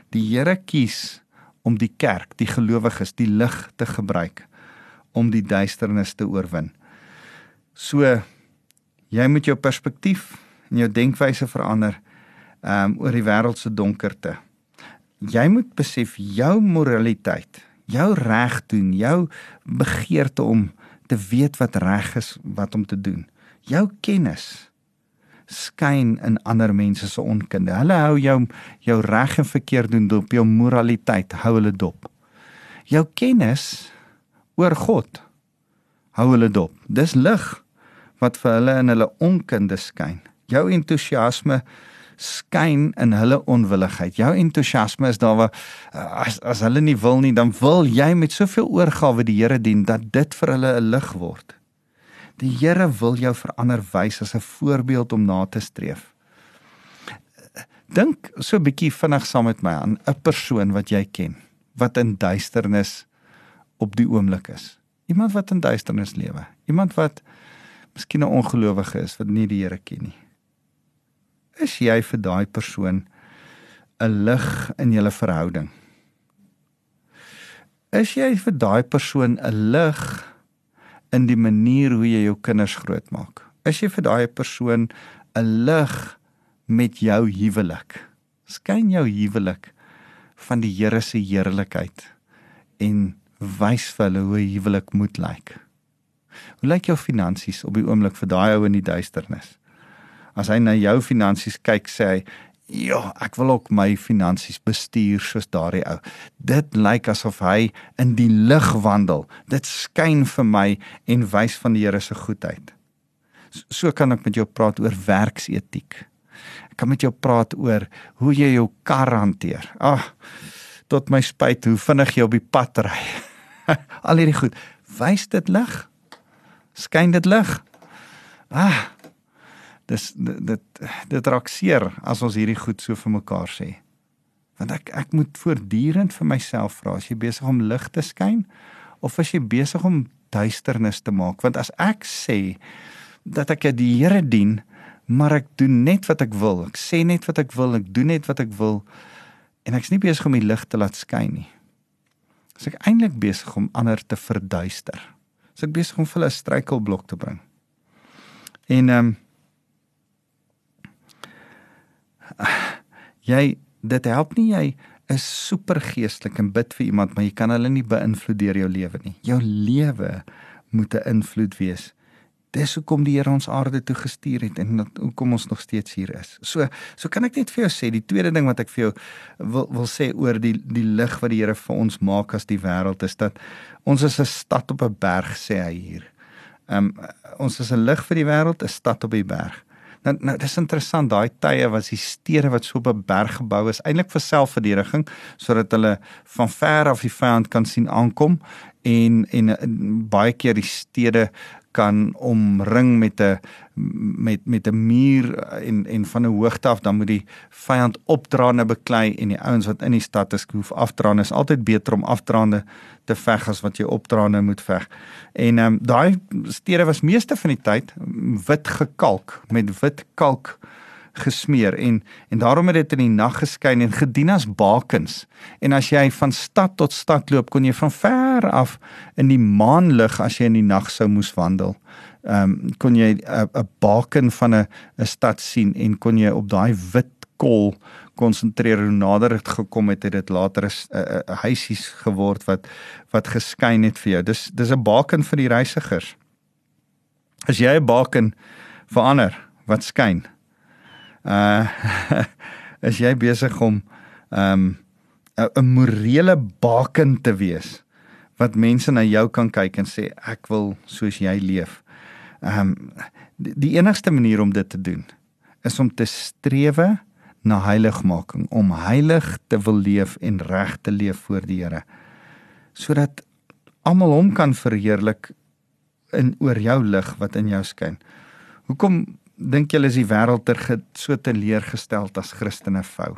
die 0.09 0.29
Here 0.29 0.55
kies 0.55 1.21
om 1.63 1.77
die 1.77 1.93
kerk, 1.97 2.37
die 2.37 2.47
gelowiges, 2.47 3.13
die 3.13 3.27
lig 3.27 3.71
te 3.75 3.85
gebruik 3.85 4.47
om 5.15 5.31
die 5.31 5.43
duisternis 5.45 6.13
te 6.13 6.27
oorwin. 6.27 6.71
So 7.73 8.03
jy 9.13 9.27
moet 9.31 9.47
jou 9.47 9.55
perspektief 9.59 10.33
en 10.71 10.83
jou 10.83 10.89
denkwyse 10.91 11.47
verander 11.47 11.97
um, 12.61 12.97
oor 13.01 13.15
die 13.15 13.25
wêreld 13.25 13.59
se 13.61 13.71
donkerte. 13.71 14.35
Jy 15.23 15.47
moet 15.51 15.71
besef 15.77 16.17
jou 16.19 16.57
moraliteit, 16.61 17.61
jou 17.91 18.11
reg 18.17 18.59
doen, 18.71 18.91
jou 18.97 19.17
begeerte 19.63 20.43
om 20.43 20.69
te 21.07 21.17
weet 21.29 21.57
wat 21.61 21.77
reg 21.81 22.15
is 22.19 22.35
wat 22.43 22.75
om 22.75 22.85
te 22.85 22.97
doen. 22.97 23.23
Jou 23.65 23.87
kennis 24.05 24.69
skyn 25.45 26.15
in 26.25 26.39
ander 26.49 26.73
mense 26.73 27.07
se 27.09 27.21
onkunde. 27.21 27.73
Hulle 27.73 27.97
hou 28.01 28.17
jou 28.19 28.37
jou 28.85 28.99
reg 29.05 29.37
en 29.41 29.45
verkeerd 29.45 29.93
doen 29.93 30.07
dop, 30.09 30.33
jou 30.33 30.45
moraliteit 30.45 31.33
hou 31.43 31.55
hulle 31.59 31.71
dop. 31.71 32.09
Jou 32.89 33.05
kennis 33.13 33.91
oor 34.55 34.75
God 34.75 35.21
hou 36.15 36.31
hulle 36.31 36.49
dop. 36.51 36.71
Dis 36.87 37.15
lig 37.15 37.43
wat 38.23 38.39
vir 38.39 38.57
hulle 38.59 38.77
in 38.79 38.93
hulle 38.93 39.09
onkunde 39.23 39.77
skyn. 39.79 40.21
Jou 40.51 40.69
entoesiasme 40.71 41.61
skyn 42.21 42.93
in 43.01 43.11
hulle 43.17 43.41
onwilligheid. 43.51 44.15
Jou 44.15 44.31
entoesiasme 44.39 45.11
is 45.11 45.19
daar 45.19 45.35
waar 45.39 45.51
as 46.23 46.39
as 46.47 46.63
hulle 46.63 46.83
nie 46.83 46.95
wil 47.01 47.19
nie, 47.23 47.33
dan 47.35 47.51
wil 47.59 47.83
jy 47.83 48.13
met 48.15 48.31
soveel 48.31 48.69
oorgawe 48.71 49.25
die 49.27 49.35
Here 49.41 49.59
dien 49.59 49.83
dat 49.83 50.11
dit 50.15 50.33
vir 50.39 50.55
hulle 50.55 50.75
'n 50.79 50.91
lig 50.91 51.11
word. 51.13 51.55
Die 52.39 52.51
Here 52.59 52.87
wil 52.99 53.15
jou 53.15 53.33
verander 53.33 53.83
wys 53.93 54.21
as 54.21 54.35
'n 54.35 54.39
voorbeeld 54.39 55.13
om 55.13 55.25
na 55.25 55.45
te 55.45 55.59
streef. 55.59 56.13
Dink 57.87 58.31
so 58.39 58.57
'n 58.57 58.63
bietjie 58.63 58.91
vinnig 58.91 59.25
saam 59.25 59.45
met 59.45 59.61
my 59.61 59.73
aan 59.73 59.99
'n 60.07 60.21
persoon 60.21 60.71
wat 60.71 60.89
jy 60.89 61.05
ken 61.11 61.35
wat 61.75 61.97
in 61.97 62.15
duisternis 62.15 63.05
op 63.77 63.95
die 63.95 64.09
oomblik 64.09 64.47
is. 64.47 64.79
Iemand 65.05 65.31
wat 65.31 65.51
in 65.51 65.59
duisternis 65.59 66.15
lewe. 66.15 66.45
Iemand 66.65 66.93
wat 66.93 67.21
miskien 67.93 68.21
'n 68.21 68.35
ongelowige 68.41 68.99
is 68.99 69.17
wat 69.17 69.27
nie 69.27 69.47
die 69.47 69.63
Here 69.63 69.77
ken 69.77 70.01
nie. 70.01 70.17
Is 71.59 71.79
jy 71.79 72.01
vir 72.03 72.21
daai 72.21 72.45
persoon 72.45 73.07
'n 73.99 74.23
lig 74.23 74.71
in 74.77 74.91
julle 74.91 75.11
verhouding? 75.11 75.69
Is 77.91 78.13
jy 78.15 78.35
vir 78.35 78.57
daai 78.57 78.83
persoon 78.83 79.39
'n 79.39 79.71
lig 79.71 80.35
in 81.15 81.27
die 81.29 81.39
manier 81.39 81.93
hoe 81.95 82.07
jy 82.07 82.25
jou 82.25 82.35
kinders 82.43 82.75
grootmaak. 82.81 83.43
Is 83.67 83.81
jy 83.81 83.89
vir 83.93 84.05
daai 84.07 84.27
persoon 84.27 84.89
'n 85.35 85.65
lig 85.65 85.95
met 86.67 86.99
jou 86.99 87.21
huwelik? 87.29 88.01
Skyn 88.45 88.91
jou 88.91 89.05
huwelik 89.07 89.73
van 90.35 90.59
die 90.61 90.73
Here 90.73 91.01
se 91.01 91.17
heerlikheid 91.17 92.13
en 92.79 93.15
wys 93.39 93.89
vir 93.95 94.09
hulle 94.09 94.23
hoe 94.25 94.39
'n 94.39 94.53
huwelik 94.53 94.93
moet 94.93 95.17
lyk. 95.17 95.57
Hoe 96.59 96.69
lyk 96.69 96.85
jou 96.85 96.97
finansies 96.97 97.63
op 97.63 97.73
die 97.73 97.85
oomblik 97.85 98.15
vir 98.15 98.27
daai 98.27 98.55
ou 98.55 98.65
in 98.65 98.71
die 98.71 98.81
duisternis? 98.81 99.57
As 100.35 100.47
hy 100.47 100.59
na 100.59 100.73
jou 100.73 101.01
finansies 101.01 101.57
kyk, 101.61 101.87
sê 101.87 102.05
hy, 102.05 102.23
Ja, 102.65 103.11
ek 103.21 103.35
wil 103.37 103.51
ook 103.53 103.67
my 103.69 103.91
finansies 103.93 104.57
bestuur 104.57 105.21
soos 105.21 105.45
daardie 105.53 105.83
ou. 105.85 105.99
Dit 106.41 106.73
lyk 106.73 107.11
asof 107.13 107.43
hy 107.45 107.69
in 108.01 108.15
die 108.17 108.29
lig 108.29 108.71
wandel. 108.81 109.27
Dit 109.45 109.69
skyn 109.69 110.23
vir 110.25 110.47
my 110.49 110.79
en 111.05 111.27
wys 111.29 111.59
van 111.61 111.77
die 111.77 111.83
Here 111.85 112.01
se 112.01 112.17
goedheid. 112.17 112.73
So 113.69 113.93
kan 113.93 114.11
ek 114.17 114.25
met 114.25 114.39
jou 114.39 114.47
praat 114.49 114.81
oor 114.81 114.97
werksetiek. 115.05 115.99
Ek 116.71 116.77
kan 116.81 116.89
met 116.89 117.05
jou 117.05 117.13
praat 117.13 117.53
oor 117.53 117.85
hoe 118.23 118.33
jy 118.33 118.55
jou 118.55 118.71
kar 118.83 119.13
hanteer. 119.13 119.69
Ag, 119.77 120.09
tot 120.91 121.09
my 121.09 121.21
spyt 121.25 121.65
hoe 121.65 121.77
vinnig 121.81 122.15
jy 122.15 122.25
op 122.25 122.35
die 122.35 122.43
pad 122.43 122.83
ry. 122.85 122.99
Al 124.07 124.21
hierdie 124.21 124.37
goed, 124.37 124.57
wys 124.99 125.27
dit 125.31 125.49
lig? 125.49 125.77
Skyn 126.77 127.15
dit 127.15 127.25
lig? 127.29 127.55
Ah, 128.53 128.85
dis 129.89 130.11
dit 130.15 130.83
dit 131.09 131.31
raak 131.31 131.49
seer 131.49 131.89
as 132.03 132.21
ons 132.25 132.37
hierdie 132.37 132.57
goed 132.57 132.81
so 132.83 132.97
vir 132.99 133.17
mekaar 133.17 133.51
sê. 133.51 133.69
Want 134.59 134.71
ek 134.75 134.91
ek 134.95 135.15
moet 135.17 135.37
voortdurend 135.39 136.13
vir 136.15 136.29
myself 136.29 136.79
vra, 136.81 136.97
as 136.99 137.09
jy 137.09 137.17
besig 137.19 137.47
om 137.47 137.63
lig 137.69 137.89
te 137.91 138.03
skyn 138.05 138.45
of 139.03 139.19
as 139.19 139.33
jy 139.33 139.41
besig 139.41 139.83
om 139.85 140.05
duisternis 140.33 141.01
te 141.03 141.13
maak? 141.13 141.43
Want 141.43 141.57
as 141.59 141.71
ek 141.81 142.07
sê 142.07 142.55
dat 143.25 143.51
ek 143.51 143.71
die 143.77 143.97
Here 143.97 144.21
dien, 144.21 144.59
maar 145.05 145.33
ek 145.41 145.49
doen 145.59 145.83
net 145.85 146.05
wat 146.09 146.21
ek 146.21 146.33
wil. 146.37 146.65
Ek 146.69 146.77
sê 146.77 147.03
net 147.05 147.25
wat 147.29 147.41
ek 147.41 147.53
wil, 147.57 147.75
ek 147.77 147.89
doen 147.93 148.09
net 148.13 148.29
wat 148.29 148.41
ek 148.41 148.53
wil 148.57 148.83
en 149.65 149.73
ek's 149.73 149.91
nie 149.91 150.01
besig 150.01 150.25
om 150.25 150.37
die 150.37 150.45
lig 150.45 150.63
te 150.69 150.77
laat 150.77 150.95
skyn 150.97 151.33
nie. 151.41 151.49
As 152.55 152.69
ek 152.69 152.77
eintlik 152.87 153.17
besig 153.19 153.51
om 153.57 153.69
ander 153.75 153.99
te 153.99 154.17
verduister. 154.19 154.99
As 155.55 155.65
ek 155.65 155.73
besig 155.75 155.97
om 155.99 156.05
vir 156.05 156.21
hulle 156.21 156.31
'n 156.31 156.39
struikelblok 156.39 157.07
te 157.07 157.17
bring. 157.17 157.39
En 158.69 158.89
ehm 158.89 159.07
um, 159.07 159.17
jy 163.31 163.57
dit 163.81 164.05
help 164.05 164.37
nie 164.37 164.51
jy 164.51 164.75
is 165.13 165.25
super 165.47 165.79
geestelik 165.81 166.39
en 166.39 166.51
bid 166.51 166.73
vir 166.73 166.87
iemand 166.87 167.13
maar 167.15 167.23
jy 167.23 167.33
kan 167.37 167.53
hulle 167.53 167.69
nie 167.69 167.83
beïnvloed 167.85 168.39
deur 168.39 168.57
jou 168.57 168.69
lewe 168.69 168.99
nie. 169.03 169.15
Jou 169.21 169.41
lewe 169.41 170.23
moet 170.69 170.93
'n 170.93 171.09
invloed 171.09 171.57
wees. 171.57 171.93
Dis 172.55 172.77
hoekom 172.77 173.03
die 173.03 173.17
Here 173.17 173.31
ons 173.33 173.49
aarde 173.51 173.81
toe 173.83 173.97
gestuur 173.99 174.45
het 174.47 174.59
en 174.63 174.81
dat, 174.83 175.01
hoekom 175.01 175.35
ons 175.35 175.47
nog 175.51 175.61
steeds 175.63 175.97
hier 175.97 176.13
is. 176.15 176.37
So 176.41 176.67
so 176.95 177.11
kan 177.11 177.27
ek 177.27 177.35
net 177.41 177.51
vir 177.51 177.65
jou 177.65 177.71
sê 177.73 177.91
die 177.91 178.03
tweede 178.05 178.31
ding 178.35 178.47
wat 178.47 178.63
ek 178.63 178.71
vir 178.71 178.87
jou 178.87 178.91
wil 179.55 179.67
wil 179.75 179.89
sê 179.91 180.11
oor 180.15 180.39
die 180.39 180.55
die 180.57 180.85
lig 180.85 181.19
wat 181.21 181.33
die 181.33 181.41
Here 181.43 181.57
vir 181.59 181.75
ons 181.75 181.99
maak 181.99 182.35
as 182.37 182.47
die 182.47 182.61
wêreld 182.61 183.03
is 183.03 183.15
dat 183.19 183.39
ons 183.83 184.03
is 184.03 184.19
'n 184.19 184.25
stad 184.25 184.71
op 184.71 184.81
'n 184.81 184.95
berg 184.99 185.35
sê 185.35 185.59
hy 185.63 185.73
hier. 185.73 186.05
Ehm 186.69 186.91
um, 186.95 187.07
ons 187.39 187.59
is 187.59 187.71
'n 187.71 187.85
lig 187.85 188.01
vir 188.05 188.15
die 188.15 188.29
wêreld, 188.31 188.63
'n 188.63 188.67
stad 188.67 189.03
op 189.03 189.11
die 189.11 189.23
berg. 189.23 189.63
Nou 190.05 190.13
nou 190.19 190.37
dis 190.37 190.57
interessant 190.57 191.09
daai 191.09 191.29
tye 191.41 191.67
was 191.73 191.89
die 191.89 191.97
stede 191.97 192.49
wat 192.53 192.65
so 192.65 192.77
op 192.77 192.87
'n 192.87 193.03
berg 193.05 193.37
gebou 193.41 193.69
is 193.69 193.81
eintlik 193.81 194.11
vir 194.11 194.21
selfverdediging 194.21 195.07
sodat 195.37 195.71
hulle 195.71 195.97
van 196.37 196.49
ver 196.49 196.89
af 196.89 197.01
die 197.01 197.09
vyand 197.09 197.49
kan 197.49 197.65
sien 197.65 197.89
aankom 197.89 198.39
en 198.83 199.25
en, 199.31 199.49
en 199.57 200.07
baie 200.09 200.33
keer 200.33 200.53
die 200.53 200.69
stede 200.69 201.29
kan 201.75 202.13
omring 202.17 202.97
met 202.99 203.21
'n 203.21 203.39
met 204.27 204.39
met 204.43 204.67
'n 204.67 204.85
muur 204.85 205.35
en 205.39 205.85
en 205.85 206.05
van 206.05 206.21
'n 206.21 206.37
hoogte 206.37 206.67
af 206.67 206.79
dan 206.79 206.95
moet 206.95 207.07
die 207.07 207.25
vyand 207.49 207.97
opdraande 208.05 208.65
beklei 208.65 209.15
en 209.15 209.27
die 209.27 209.41
ouens 209.41 209.65
wat 209.65 209.81
in 209.81 209.91
die 209.91 210.01
stad 210.01 210.33
is 210.33 210.45
hoef 210.51 210.71
afdraande 210.71 211.21
is 211.21 211.31
altyd 211.31 211.63
beter 211.63 211.93
om 211.93 212.03
afdraande 212.03 212.63
te 213.03 213.15
veg 213.15 213.49
as 213.49 213.61
wat 213.61 213.77
jy 213.77 213.85
opdraande 213.85 214.41
moet 214.41 214.61
veg. 214.61 214.89
En 215.33 215.57
ehm 215.57 215.73
um, 215.73 215.79
daai 215.81 216.19
stede 216.43 216.85
was 216.85 217.01
meeste 217.01 217.35
van 217.35 217.49
die 217.49 217.61
tyd 217.61 217.93
wit 218.47 218.67
gekalk 218.67 219.41
met 219.47 219.79
wit 219.79 220.05
kalk 220.13 220.59
gesmeer 221.19 221.73
en 221.73 222.03
en 222.29 222.39
daarom 222.39 222.67
het 222.67 222.75
dit 222.75 222.91
in 222.91 223.03
die 223.05 223.15
nag 223.15 223.39
geskyn 223.39 223.81
en 223.81 223.91
gedien 223.91 224.29
as 224.29 224.45
bakens. 224.45 225.25
En 225.59 225.73
as 225.73 225.89
jy 225.89 226.09
van 226.11 226.31
stad 226.31 226.77
tot 226.77 226.93
stad 226.93 227.29
loop, 227.29 227.49
kon 227.49 227.63
jy 227.63 227.73
van 227.73 227.91
ver 227.91 228.49
af 228.49 228.77
in 229.15 229.27
die 229.27 229.39
maanlig 229.39 230.19
as 230.21 230.39
jy 230.39 230.45
in 230.45 230.59
die 230.59 230.65
nag 230.65 230.89
sou 230.91 231.07
moes 231.07 231.33
wandel. 231.33 231.75
Ehm 232.25 232.51
um, 232.51 232.73
kon 232.77 232.95
jy 232.95 233.15
'n 233.15 233.67
baken 233.79 234.31
van 234.31 234.55
'n 234.55 234.67
'n 234.97 235.05
stad 235.05 235.41
sien 235.41 235.73
en 235.75 235.97
kon 235.97 236.17
jy 236.17 236.29
op 236.29 236.49
daai 236.49 236.73
wit 236.93 237.11
kol 237.37 237.75
konsentreer 238.15 238.79
hoe 238.79 238.91
nader 238.91 239.29
dit 239.29 239.47
gekom 239.57 239.89
het 239.91 240.03
het 240.03 240.11
dit 240.11 240.29
later 240.29 240.69
'n 240.69 241.35
huisies 241.43 241.87
geword 242.03 242.43
wat 242.45 242.67
wat 243.11 243.27
geskyn 243.27 243.83
het 243.83 243.99
vir 243.99 244.11
jou. 244.11 244.23
Dis 244.23 244.51
dis 244.53 244.71
'n 244.71 244.83
baken 244.83 245.23
vir 245.23 245.37
die 245.37 245.47
reisigers. 245.47 246.15
As 247.47 247.57
jy 247.57 247.75
'n 247.75 247.85
baken 247.85 248.33
verander 248.87 249.33
wat 249.65 249.83
skyn, 249.83 250.25
uh 251.25 251.67
is 252.87 252.99
jy 253.01 253.15
besig 253.17 253.55
om 253.61 253.81
um 254.29 254.77
'n 255.37 255.49
'n 255.55 255.73
morele 255.73 256.37
baken 256.61 257.21
te 257.21 257.33
wees 257.35 257.83
wat 258.37 258.55
mense 258.55 258.91
na 258.91 259.03
jou 259.03 259.27
kan 259.29 259.49
kyk 259.49 259.77
en 259.77 259.85
sê 259.85 260.11
ek 260.27 260.47
wil 260.47 260.75
soos 260.85 261.19
jy 261.19 261.39
leef. 261.39 261.83
Um 262.41 262.91
die, 263.37 263.53
die 263.55 263.75
enigste 263.77 264.11
manier 264.11 264.41
om 264.41 264.53
dit 264.53 264.69
te 264.69 264.81
doen 264.81 265.05
is 265.63 265.79
om 265.79 265.89
te 265.89 266.05
strewe 266.05 266.99
na 267.45 267.59
heiligmaking, 267.65 268.47
om 268.49 268.71
heilig 268.71 269.37
te 269.47 269.57
wil 269.61 269.77
leef 269.81 270.17
en 270.21 270.39
reg 270.41 270.77
te 270.81 270.91
leef 270.91 271.17
voor 271.27 271.45
die 271.45 271.63
Here. 271.63 271.83
Sodat 272.73 273.21
almal 273.85 274.13
hom 274.13 274.31
kan 274.33 274.53
verheerlik 274.53 275.31
in 276.13 276.35
oor 276.39 276.57
jou 276.59 276.79
lig 276.83 277.11
wat 277.21 277.35
in 277.35 277.47
jou 277.47 277.61
skyn. 277.63 277.97
Hoekom 278.69 279.05
dink 279.35 279.73
julle 279.73 279.87
is 279.91 279.97
die 279.99 280.07
wêreld 280.07 280.45
ter 280.47 280.59
so 280.95 281.17
teleurgestel 281.17 282.09
as 282.15 282.33
Christene 282.33 282.83
vou? 282.83 283.15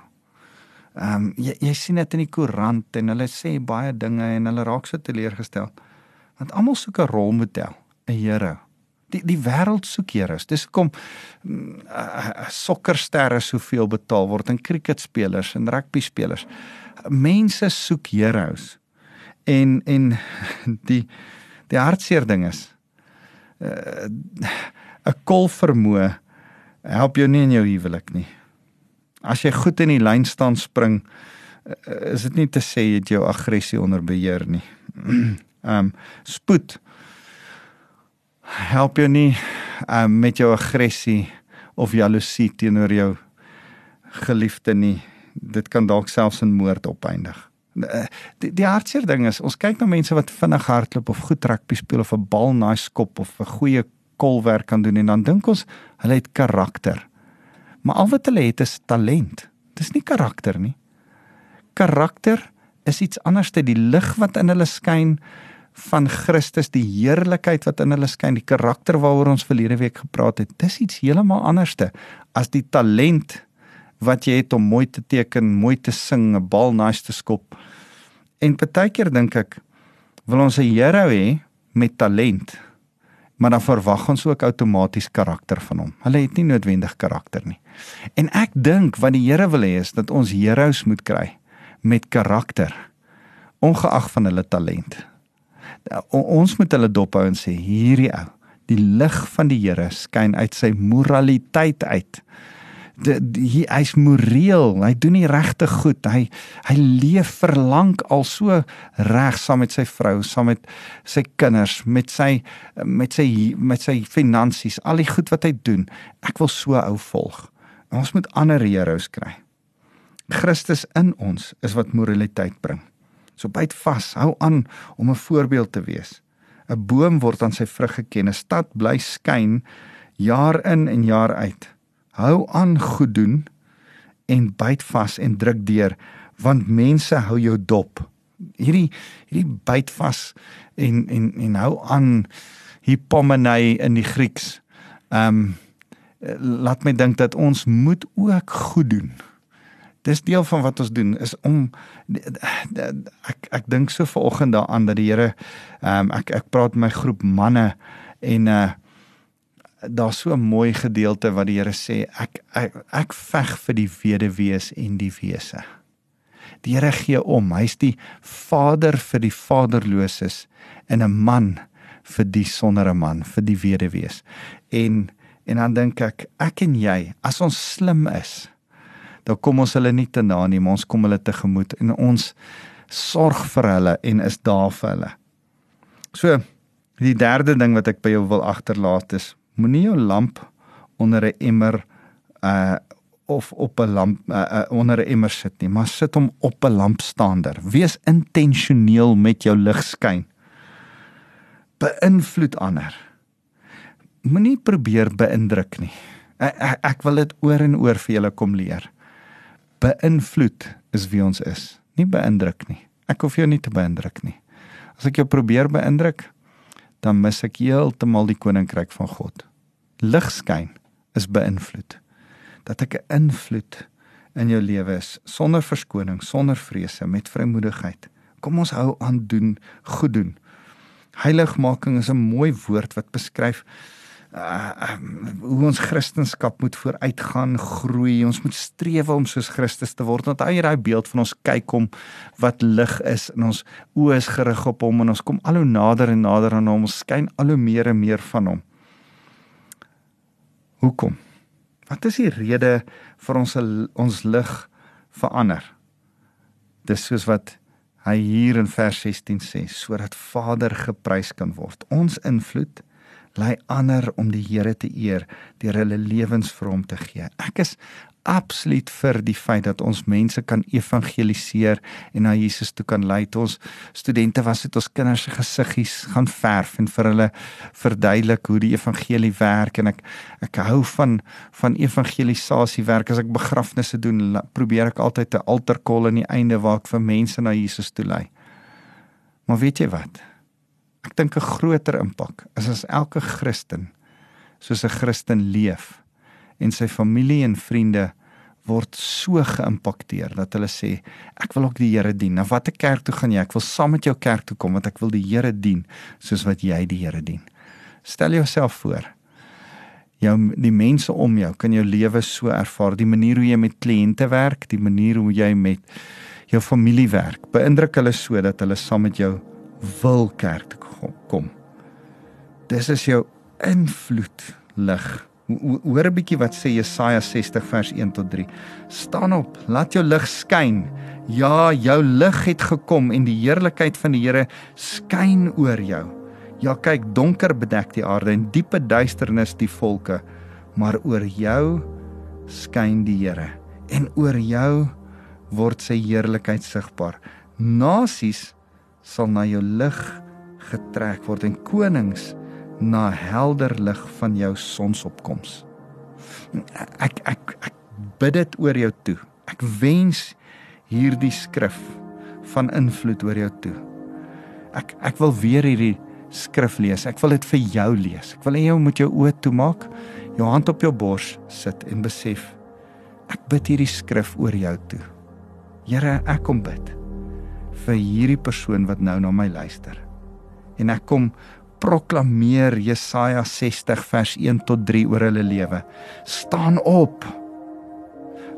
Ehm 0.97 1.27
um, 1.27 1.33
jy 1.37 1.53
jy 1.61 1.73
sien 1.77 1.99
dit 2.01 2.13
in 2.17 2.23
die 2.23 2.31
koerant 2.33 2.97
en 2.97 3.13
hulle 3.13 3.27
sê 3.29 3.57
baie 3.61 3.93
dinge 3.93 4.25
en 4.37 4.49
hulle 4.49 4.63
raak 4.65 4.87
so 4.89 4.97
teleurgestel. 4.97 5.69
Want 6.39 6.53
almal 6.53 6.75
soek 6.75 6.99
'n 6.99 7.11
rolmodel, 7.11 7.75
'n 8.07 8.13
Here. 8.13 8.57
Die 9.09 9.21
die 9.23 9.37
wêreld 9.37 9.85
soek 9.85 10.11
Here. 10.11 10.37
Dis 10.47 10.65
kom 10.65 10.89
mm, 11.43 11.81
sokkersterre 12.49 13.39
soveel 13.39 13.87
betaal 13.87 14.27
word 14.27 14.49
en 14.49 14.61
cricketspelers 14.61 15.55
en 15.55 15.69
rugby 15.69 15.99
spelers. 15.99 16.47
Mense 17.09 17.69
soek 17.69 18.07
heroes. 18.07 18.79
En 19.45 19.81
en 19.85 20.17
die 20.89 21.07
die 21.67 21.79
hartseer 21.79 22.25
ding 22.25 22.45
is 22.47 22.73
uh 23.59 24.09
'n 25.07 25.15
kol 25.23 25.47
vermoë 25.47 26.17
help 26.87 27.17
jou 27.17 27.27
nie 27.27 27.43
in 27.43 27.55
jou 27.55 27.63
huwelik 27.65 28.13
nie. 28.15 28.27
As 29.23 29.43
jy 29.43 29.51
goed 29.51 29.79
in 29.83 29.89
die 29.89 30.03
lyn 30.03 30.25
staan 30.25 30.55
spring, 30.55 31.01
eh, 31.65 32.13
is 32.13 32.23
dit 32.23 32.35
nie 32.35 32.47
te 32.47 32.59
sê 32.59 32.83
jy 32.83 32.99
het 32.99 33.09
jou 33.09 33.23
aggressie 33.27 33.81
onder 33.81 34.01
beheer 34.01 34.45
nie. 34.47 34.63
Ehm 35.67 35.89
um, 35.89 35.93
spoed 36.23 36.77
help 38.47 38.97
jou 38.97 39.07
nie 39.07 39.35
um, 39.89 40.19
met 40.19 40.37
jou 40.37 40.53
aggressie 40.53 41.27
of 41.75 41.91
jaloesie 41.91 42.49
teenoor 42.55 42.93
jou 42.93 43.09
geliefde 44.23 44.73
nie. 44.73 45.01
Dit 45.33 45.67
kan 45.67 45.87
dalk 45.87 46.07
selfs 46.09 46.41
in 46.41 46.55
moord 46.55 46.87
opeindig. 46.87 47.35
Eh, 47.83 48.05
die, 48.39 48.53
die 48.53 48.65
hartseer 48.65 49.05
ding 49.05 49.27
is, 49.27 49.41
ons 49.43 49.57
kyk 49.59 49.81
na 49.81 49.89
mense 49.89 50.15
wat 50.15 50.31
vinnig 50.31 50.65
hardloop 50.65 51.11
of 51.13 51.25
goed 51.27 51.45
rugby 51.45 51.75
speel 51.75 52.05
of 52.05 52.13
'n 52.13 52.25
bal 52.29 52.53
naai 52.53 52.77
skop 52.77 53.19
of 53.19 53.35
'n 53.39 53.51
goeie 53.59 53.83
kolwerk 54.17 54.67
kan 54.67 54.81
doen 54.81 54.97
en 54.97 55.05
dan 55.05 55.23
dink 55.23 55.47
ons 55.47 55.65
hulle 56.03 56.19
het 56.19 56.31
karakter. 56.37 57.07
Maar 57.81 57.95
al 58.03 58.09
wat 58.11 58.25
hulle 58.29 58.47
het 58.49 58.61
is 58.61 58.79
talent. 58.85 59.47
Dis 59.77 59.93
nie 59.93 60.03
karakter 60.03 60.59
nie. 60.59 60.75
Karakter 61.77 62.41
is 62.89 63.01
iets 63.01 63.19
anders 63.27 63.51
te 63.51 63.63
die 63.63 63.77
lig 63.77 64.15
wat 64.17 64.37
in 64.39 64.49
hulle 64.49 64.65
skyn 64.65 65.17
van 65.87 66.07
Christus, 66.09 66.71
die 66.73 66.83
heerlikheid 66.83 67.67
wat 67.67 67.83
in 67.83 67.93
hulle 67.93 68.09
skyn, 68.09 68.39
die 68.39 68.45
karakter 68.45 68.97
waaroor 69.01 69.29
ons 69.35 69.45
verlede 69.45 69.77
week 69.77 70.01
gepraat 70.01 70.41
het. 70.41 70.55
Dis 70.57 70.79
iets 70.81 71.03
heeltemal 71.03 71.43
anderste 71.45 71.91
as 72.37 72.49
die 72.53 72.63
talent 72.65 73.37
wat 74.03 74.27
jy 74.29 74.39
het 74.41 74.53
om 74.53 74.65
mooi 74.65 74.85
te 74.89 75.01
teken, 75.01 75.45
mooi 75.61 75.75
te 75.77 75.91
sing, 75.91 76.35
'n 76.35 76.47
bal 76.49 76.73
nice 76.73 77.03
te 77.03 77.13
skop. 77.13 77.55
En 78.41 78.55
partykeer 78.55 79.11
dink 79.11 79.35
ek 79.35 79.57
wil 80.25 80.41
ons 80.41 80.57
'n 80.57 80.73
hero 80.73 81.09
hê 81.09 81.39
met 81.73 81.97
talent 81.97 82.57
maar 83.37 83.53
dan 83.53 83.61
verwag 83.61 84.07
ons 84.09 84.25
ook 84.25 84.43
outomaties 84.43 85.11
karakter 85.11 85.61
van 85.61 85.79
hom. 85.83 85.93
Hulle 86.05 86.23
het 86.25 86.37
nie 86.37 86.45
noodwendig 86.47 86.95
karakter 86.97 87.45
nie. 87.45 87.59
En 88.17 88.29
ek 88.33 88.53
dink 88.53 88.97
wat 89.01 89.13
die 89.13 89.23
Here 89.27 89.49
wil 89.53 89.65
hê 89.65 89.77
is 89.81 89.93
dat 89.93 90.11
ons 90.11 90.33
heroes 90.33 90.83
moet 90.89 91.03
kry 91.05 91.37
met 91.81 92.09
karakter 92.09 92.73
ongeag 93.59 94.09
van 94.13 94.29
hulle 94.29 94.43
talent. 94.47 94.97
O, 96.09 96.21
ons 96.41 96.57
moet 96.57 96.71
hulle 96.71 96.89
dop 96.91 97.15
hou 97.17 97.25
en 97.29 97.37
sê 97.37 97.53
hierdie 97.53 98.11
ou, 98.13 98.27
die 98.67 98.79
lig 98.79 99.17
van 99.33 99.49
die 99.51 99.59
Here 99.61 99.89
skyn 99.93 100.35
uit 100.35 100.57
sy 100.57 100.73
moraliteit 100.75 101.85
uit 101.85 102.21
hy's 103.05 103.93
moreel, 103.93 104.79
hy 104.81 104.93
doen 104.97 105.17
die 105.19 105.27
regte 105.29 105.67
goed. 105.69 106.01
Hy 106.09 106.25
hy 106.65 106.75
leef 106.77 107.29
verlang 107.43 107.93
al 108.09 108.25
so 108.25 108.63
reg 108.97 109.37
saam 109.37 109.61
met 109.61 109.75
sy 109.75 109.85
vrou, 109.85 110.23
saam 110.25 110.49
met 110.49 110.65
sy 111.05 111.23
kinders, 111.37 111.83
met 111.85 112.09
sy 112.09 112.41
met 112.83 113.13
sy 113.13 113.53
met 113.57 113.83
sy 113.83 114.01
finansies, 114.01 114.79
al 114.83 114.97
die 115.03 115.09
goed 115.09 115.29
wat 115.33 115.45
hy 115.45 115.53
doen. 115.61 115.85
Ek 116.25 116.41
wil 116.41 116.49
so 116.49 116.79
ou 116.79 116.97
volg. 117.11 117.45
Ons 117.93 118.15
moet 118.17 118.27
ander 118.35 118.61
heroes 118.65 119.07
kry. 119.07 119.37
Christus 120.33 120.83
in 120.97 121.13
ons 121.23 121.53
is 121.63 121.77
wat 121.77 121.93
moraliteit 121.95 122.57
bring. 122.61 122.81
So 123.37 123.47
byt 123.47 123.75
vas, 123.85 124.15
hou 124.17 124.33
aan 124.39 124.65
om 124.97 125.09
'n 125.09 125.15
voorbeeld 125.15 125.71
te 125.71 125.81
wees. 125.81 126.21
'n 126.67 126.85
Boom 126.85 127.19
word 127.19 127.43
aan 127.43 127.53
sy 127.53 127.65
vrug 127.65 127.93
geken. 127.93 128.27
'n 128.27 128.33
Stad 128.33 128.67
bly 128.73 128.97
skyn 128.97 129.63
jaar 130.17 130.65
in 130.65 130.87
en 130.87 131.03
jaar 131.03 131.33
uit 131.33 131.76
hou 132.17 132.45
aan 132.57 132.77
goed 132.81 133.13
doen 133.15 133.45
en 134.25 134.49
byt 134.57 134.83
vas 134.83 135.17
en 135.21 135.37
druk 135.37 135.65
deur 135.65 135.95
want 136.41 136.67
mense 136.69 137.15
hou 137.29 137.39
jou 137.41 137.57
dop. 137.57 138.01
Hierdie 138.57 138.91
hierdie 139.29 139.59
byt 139.65 139.91
vas 139.97 140.33
en 140.77 141.05
en 141.09 141.31
en 141.33 141.55
hou 141.61 141.77
aan 141.89 142.25
hypomenei 142.87 143.77
in 143.83 143.97
die 143.97 144.05
Grieks. 144.05 144.57
Ehm 145.09 145.27
um, 145.27 145.55
laat 146.41 146.81
my 146.83 146.95
dink 146.97 147.19
dat 147.21 147.35
ons 147.37 147.65
moet 147.69 148.05
ook 148.17 148.49
goed 148.49 148.89
doen. 148.89 149.11
Dis 150.01 150.23
deel 150.25 150.43
van 150.43 150.63
wat 150.65 150.79
ons 150.79 150.89
doen 150.91 151.13
is 151.21 151.35
om 151.45 151.69
ek 153.29 153.49
ek 153.51 153.69
dink 153.69 153.93
so 153.93 154.05
vanoggend 154.05 154.57
daaraan 154.57 154.89
dat 154.89 154.97
die 154.97 155.11
Here 155.11 155.33
ehm 155.81 156.09
um, 156.09 156.11
ek 156.11 156.33
ek 156.33 156.49
praat 156.49 156.75
met 156.75 156.89
my 156.89 156.91
groep 156.93 157.23
manne 157.23 157.75
en 158.19 158.47
uh 158.47 158.69
daar's 159.89 160.19
so 160.19 160.33
'n 160.33 160.39
mooi 160.39 160.73
gedeelte 160.73 161.31
wat 161.31 161.47
die 161.47 161.57
Here 161.57 161.73
sê 161.73 162.05
ek 162.19 162.43
ek, 162.53 162.73
ek 162.91 163.13
veg 163.13 163.57
vir 163.57 163.75
die 163.75 163.89
weduwees 164.03 164.73
en 164.73 164.97
die 164.97 165.11
wese. 165.21 165.63
Die 166.61 166.73
Here 166.73 166.91
gee 166.91 167.23
om. 167.23 167.51
Hy's 167.51 167.75
die 167.75 167.97
vader 168.21 168.97
vir 168.97 169.19
die 169.19 169.33
vaderloses 169.33 170.47
en 170.87 171.03
'n 171.03 171.11
man 171.11 171.59
vir 172.03 172.25
die 172.25 172.45
sonder 172.45 172.89
'n 172.89 172.97
man, 172.97 173.23
vir 173.23 173.43
die 173.43 173.57
weduwees. 173.57 174.23
En 174.71 175.09
en 175.45 175.55
dan 175.55 175.73
dink 175.73 176.01
ek, 176.01 176.25
ek 176.39 176.61
en 176.61 176.75
jy, 176.75 177.13
as 177.23 177.41
ons 177.41 177.73
slim 177.73 178.07
is, 178.07 178.49
dan 179.23 179.37
kom 179.39 179.59
ons 179.59 179.73
hulle 179.73 179.93
nie 179.93 180.07
te 180.07 180.21
na 180.21 180.45
nie, 180.47 180.59
maar 180.59 180.71
ons 180.71 180.85
kom 180.85 181.03
hulle 181.03 181.19
tegemoet 181.19 181.73
en 181.79 181.95
ons 181.95 182.33
sorg 182.89 183.45
vir 183.45 183.63
hulle 183.63 183.97
en 184.03 184.19
is 184.19 184.37
daar 184.37 184.71
vir 184.71 184.89
hulle. 184.89 185.11
So, 186.13 186.39
die 186.99 187.13
derde 187.13 187.55
ding 187.55 187.73
wat 187.73 187.87
ek 187.87 188.01
by 188.01 188.09
jou 188.09 188.25
wil 188.27 188.43
agterlaat 188.43 189.13
is 189.13 189.36
moenie 189.57 189.87
jou 189.87 189.97
lamp 189.97 190.39
onder 190.97 191.25
'n 191.25 191.37
emmer 191.39 191.85
uh 192.41 192.77
of 193.27 193.51
op 193.51 193.79
'n 193.79 193.91
lamp 193.91 194.19
uh, 194.27 194.35
uh, 194.51 194.61
onder 194.71 194.97
'n 194.99 195.07
emmer 195.07 195.29
sit 195.29 195.53
nie, 195.59 195.69
maar 195.69 195.87
sit 195.87 196.13
hom 196.13 196.31
op 196.39 196.63
'n 196.63 196.71
lampstander. 196.71 197.57
Wees 197.63 197.97
intentioneel 198.03 199.15
met 199.15 199.43
jou 199.43 199.57
ligskyn. 199.57 200.25
Beïnvloed 201.77 202.57
ander. 202.57 202.95
Moenie 204.21 204.57
probeer 204.57 205.15
beïndruk 205.15 205.79
nie. 205.79 205.91
Ek, 206.37 206.79
ek 206.81 207.03
wil 207.03 207.15
dit 207.15 207.33
oor 207.39 207.59
en 207.59 207.75
oor 207.75 207.95
vir 207.95 208.15
julle 208.15 208.31
kom 208.31 208.55
leer. 208.55 208.91
Beïnvloed 209.79 210.75
is 210.91 211.07
wie 211.09 211.23
ons 211.23 211.41
is, 211.41 211.81
nie 211.95 212.05
beïndruk 212.05 212.67
nie. 212.67 212.87
Ek 213.07 213.21
hoef 213.21 213.35
jou 213.35 213.47
nie 213.47 213.59
te 213.59 213.69
beïndruk 213.69 214.23
nie. 214.23 214.35
As 214.97 215.05
ek 215.05 215.15
jou 215.15 215.25
probeer 215.25 215.69
beïndruk, 215.69 216.25
dan 216.99 217.21
mis 217.21 217.43
ek 217.43 217.59
heeltemal 217.61 218.27
die 218.29 218.37
koninkryk 218.37 218.91
van 218.91 219.07
God. 219.07 219.45
Lig 220.01 220.31
skyn 220.31 220.69
is 221.17 221.27
beïnvloed. 221.27 221.99
Dat 222.65 222.81
ek 222.81 222.93
'n 222.93 223.05
invloed 223.13 223.87
in 224.35 224.49
jou 224.49 224.61
lewe 224.61 224.97
is 224.97 225.17
sonder 225.25 225.63
verskoning, 225.63 226.21
sonder 226.23 226.55
vrese, 226.55 227.07
met 227.07 227.29
vrymoedigheid. 227.29 228.09
Kom 228.39 228.59
ons 228.59 228.71
hou 228.71 228.95
aan 228.99 229.25
doen, 229.27 229.57
goed 229.83 230.13
doen. 230.13 230.37
Heiligmaking 231.23 231.97
is 231.97 232.09
'n 232.09 232.17
mooi 232.17 232.53
woord 232.67 232.93
wat 232.93 233.11
beskryf 233.11 233.63
uh, 234.35 234.95
hoe 235.41 235.65
ons 235.69 235.79
Christendom 235.79 236.53
moet 236.59 236.75
vooruitgaan, 236.75 237.57
groei. 237.59 238.25
Ons 238.25 238.41
moet 238.43 238.55
streef 238.55 239.09
om 239.09 239.25
soos 239.25 239.49
Christus 239.53 239.93
te 239.93 240.05
word. 240.07 240.29
Hy 240.41 240.57
het 240.57 240.67
daai 240.67 240.77
beeld 240.77 241.07
van 241.11 241.23
ons 241.23 241.35
kyk 241.47 241.75
hom 241.75 241.89
wat 242.41 242.63
lig 242.65 242.97
is 243.07 243.29
en 243.35 243.49
ons 243.51 243.63
oë 243.97 244.17
is 244.17 244.31
gerig 244.37 244.65
op 244.69 244.85
hom 244.85 245.05
en 245.05 245.13
ons 245.15 245.23
kom 245.23 245.39
al 245.47 245.61
hoe 245.61 245.67
nader 245.67 246.11
en 246.13 246.25
nader 246.27 246.57
aan 246.57 246.67
hom. 246.71 246.87
Ons 246.89 247.01
skyn 247.03 247.29
al 247.37 247.53
hoe 247.53 247.61
meer 247.61 247.91
en 247.93 247.99
meer 247.99 248.23
van 248.33 248.51
hom. 248.53 248.65
Hoekom? 250.83 251.17
Wat 251.87 252.05
is 252.05 252.19
die 252.19 252.31
rede 252.33 252.81
vir 253.23 253.39
ons 253.39 253.55
ons 253.57 254.23
lig 254.27 254.51
verander? 255.15 255.63
Dis 256.87 257.07
soos 257.07 257.25
wat 257.27 257.55
hy 258.07 258.15
hier 258.21 258.59
in 258.59 258.69
vers 258.71 258.99
16 259.03 259.41
sê, 259.43 259.65
sodat 259.67 260.15
Vader 260.15 260.71
geprys 260.85 261.33
kan 261.35 261.51
word. 261.57 261.83
Ons 261.91 262.19
invloed 262.27 262.83
lei 263.37 263.55
ander 263.67 264.11
om 264.15 264.31
die 264.31 264.43
Here 264.43 264.73
te 264.75 264.89
eer 264.89 265.27
deur 265.61 265.73
hulle 265.73 265.97
lewens 265.97 266.51
vir 266.51 266.69
hom 266.69 266.83
te 266.85 266.97
gee. 266.97 267.29
Ek 267.37 267.59
is 267.59 267.77
absoluut 268.27 268.89
vir 268.91 269.21
die 269.23 269.35
feit 269.35 269.63
dat 269.65 269.81
ons 269.81 270.03
mense 270.11 270.41
kan 270.49 270.63
evangeliseer 270.75 271.79
en 272.13 272.27
na 272.27 272.33
Jesus 272.35 272.73
toe 272.75 272.85
kan 272.87 273.05
lei. 273.07 273.23
Ons 273.39 273.57
studente 273.95 274.43
was 274.43 274.65
dit 274.65 274.75
ons 274.75 274.89
kinders 274.91 275.23
se 275.23 275.31
gesiggies 275.31 275.95
gaan 276.13 276.27
verf 276.27 276.75
en 276.81 276.89
vir 276.91 277.11
hulle 277.11 277.29
verduidelik 277.81 278.51
hoe 278.51 278.59
die 278.63 278.73
evangelie 278.75 279.33
werk 279.39 279.79
en 279.81 279.93
ek 279.93 280.03
ek 280.43 280.61
hou 280.67 280.81
van 280.97 281.19
van 281.61 281.79
evangelisasie 281.79 282.85
werk 282.87 283.11
as 283.11 283.23
ek 283.23 283.31
begrafnisse 283.33 283.99
doen 284.03 284.41
probeer 284.53 284.91
ek 284.91 284.99
altyd 284.99 285.35
'n 285.35 285.47
altar 285.47 285.79
call 285.83 286.07
aan 286.07 286.21
die 286.21 286.29
einde 286.29 286.59
waar 286.59 286.83
ek 286.83 286.87
vir 286.87 287.01
mense 287.01 287.41
na 287.41 287.53
Jesus 287.53 287.91
toe 287.91 288.05
lei. 288.05 288.29
Maar 289.47 289.57
weet 289.57 289.79
jy 289.79 289.87
wat? 289.89 290.26
Ek 291.07 291.15
dink 291.15 291.37
'n 291.37 291.41
groter 291.55 291.95
impak 291.99 292.45
is 292.59 292.67
as 292.67 292.83
elke 292.89 293.21
Christen 293.21 293.87
soos 294.59 294.83
'n 294.83 294.89
Christen 294.89 295.51
leef 295.51 296.01
en 296.59 296.71
sy 296.71 296.87
familie 296.87 297.43
en 297.43 297.55
vriende 297.55 298.11
word 298.67 298.95
so 298.99 299.39
geïmpakteer 299.39 300.35
dat 300.35 300.53
hulle 300.57 300.67
sê 300.67 300.99
ek 301.39 301.53
wil 301.55 301.69
ook 301.69 301.79
die 301.79 301.93
Here 301.95 302.13
dien. 302.13 302.35
Na 302.35 302.43
watter 302.43 302.73
kerk 302.73 303.05
toe 303.07 303.15
gaan 303.15 303.31
jy? 303.31 303.39
Ek 303.39 303.53
wil 303.53 303.63
saam 303.63 303.91
met 303.91 304.03
jou 304.03 304.15
kerk 304.15 304.45
toe 304.45 304.57
kom 304.57 304.73
want 304.73 304.87
ek 304.87 304.99
wil 304.99 305.09
die 305.09 305.23
Here 305.23 305.53
dien 305.53 305.85
soos 306.19 306.43
wat 306.43 306.61
jy 306.61 306.85
die 306.85 307.05
Here 307.05 307.21
dien. 307.21 307.41
Stel 308.03 308.31
jouself 308.31 308.73
voor. 308.83 309.07
Jou 310.19 310.35
die 310.57 310.71
mense 310.71 311.13
om 311.13 311.37
jou 311.37 311.53
kan 311.53 311.71
jou 311.71 311.83
lewe 311.83 312.21
so 312.21 312.49
ervaar, 312.49 312.95
die 312.97 313.05
manier 313.05 313.35
hoe 313.35 313.45
jy 313.45 313.57
met 313.57 313.79
kliënte 313.79 314.27
werk, 314.27 314.67
die 314.67 314.81
manier 314.81 315.15
hoe 315.15 315.31
jy 315.31 315.53
met 315.53 315.79
jou 316.51 316.61
familie 316.61 317.07
werk. 317.09 317.51
Beïndruk 317.53 317.95
hulle 317.95 318.11
so 318.11 318.41
dat 318.41 318.59
hulle 318.59 318.75
saam 318.75 319.01
met 319.07 319.17
jou 319.17 319.37
wil 320.01 320.29
kerk 320.37 320.69
toe 320.69 321.11
kom. 321.27 321.49
Dis 322.67 322.89
is 322.89 323.05
jou 323.05 323.25
invloed 323.63 324.55
lig 324.75 325.27
Hoor 325.47 326.07
'n 326.07 326.11
bietjie 326.11 326.35
wat 326.37 326.51
sê 326.51 326.75
Jesaja 326.75 327.21
60 327.23 327.63
vers 327.63 327.91
1 327.95 328.11
tot 328.11 328.29
3. 328.29 328.45
Staan 328.89 329.31
op, 329.31 329.57
laat 329.67 329.93
jou 329.93 330.03
lig 330.03 330.27
skyn. 330.27 330.89
Ja, 331.27 331.71
jou 331.71 332.03
lig 332.03 332.45
het 332.45 332.61
gekom 332.61 333.11
en 333.11 333.23
die 333.23 333.35
heerlikheid 333.39 333.97
van 333.97 334.11
die 334.11 334.27
Here 334.27 334.47
skyn 334.75 335.53
oor 335.55 335.79
jou. 335.79 336.03
Ja, 336.59 336.75
kyk, 336.75 337.13
donker 337.15 337.55
bedek 337.55 337.93
die 337.93 338.03
aarde 338.03 338.31
en 338.31 338.51
diepe 338.51 338.79
duisternis 338.79 339.55
die 339.55 339.69
volke, 339.69 340.21
maar 340.75 340.99
oor 341.05 341.23
jou 341.23 341.81
skyn 342.47 343.05
die 343.05 343.15
Here 343.15 343.49
en 343.89 344.09
oor 344.15 344.35
jou 344.35 344.89
word 345.51 345.81
sy 345.81 345.95
heerlikheid 345.95 346.63
sigbaar. 346.63 347.21
Nasies 347.57 348.53
sal 349.07 349.29
na 349.31 349.45
jou 349.47 349.61
lig 349.61 349.97
getrek 350.71 351.23
word 351.27 351.45
en 351.47 351.55
konings 351.67 352.33
na 352.83 353.07
helder 353.13 353.73
lig 353.79 354.01
van 354.19 354.35
jou 354.37 354.51
sonsopkoms. 354.59 355.61
Ek 356.99 357.21
ek 357.25 357.55
ek 357.69 357.77
bid 358.21 358.35
dit 358.37 358.57
oor 358.61 358.77
jou 358.77 358.91
toe. 359.07 359.17
Ek 359.47 359.63
wens 359.81 360.33
hierdie 360.91 361.33
skrif 361.33 361.77
van 362.53 362.69
invloed 362.75 363.23
oor 363.27 363.39
jou 363.45 363.49
toe. 363.63 363.77
Ek 364.77 364.93
ek 365.07 365.23
wil 365.23 365.33
weer 365.41 365.65
hierdie 365.65 365.95
skrif 366.33 366.77
lees. 366.83 367.07
Ek 367.07 367.19
wil 367.23 367.37
dit 367.37 367.49
vir 367.53 367.63
jou 367.79 367.89
lees. 367.95 368.35
Ek 368.35 368.45
wil 368.45 368.59
hê 368.59 368.67
jy 368.67 368.77
moet 368.81 368.99
jou 368.99 369.09
oë 369.09 369.33
toemaak, 369.41 369.87
jou 370.37 370.51
hand 370.51 370.69
op 370.69 370.83
jou 370.83 370.91
bors 370.91 371.35
sit 371.47 371.87
en 371.87 372.03
besef 372.03 372.51
ek 373.31 373.41
bid 373.51 373.73
hierdie 373.73 373.91
skrif 373.91 374.35
oor 374.39 374.55
jou 374.55 374.77
toe. 374.91 375.03
Here, 375.87 376.19
ek 376.27 376.43
kom 376.47 376.59
bid 376.63 376.97
vir 377.85 377.99
hierdie 377.99 378.39
persoon 378.39 378.87
wat 378.89 379.01
nou 379.03 379.19
na 379.21 379.31
my 379.31 379.47
luister. 379.51 379.97
En 380.77 380.91
ek 380.93 381.05
kom 381.09 381.31
proklameer 381.81 382.77
Jesaja 382.81 383.43
60 383.45 384.01
vers 384.11 384.35
1 384.39 384.63
tot 384.69 384.85
3 384.87 385.03
oor 385.09 385.27
hulle 385.29 385.43
lewe. 385.45 385.83
Staan 386.25 386.79
op. 386.81 387.25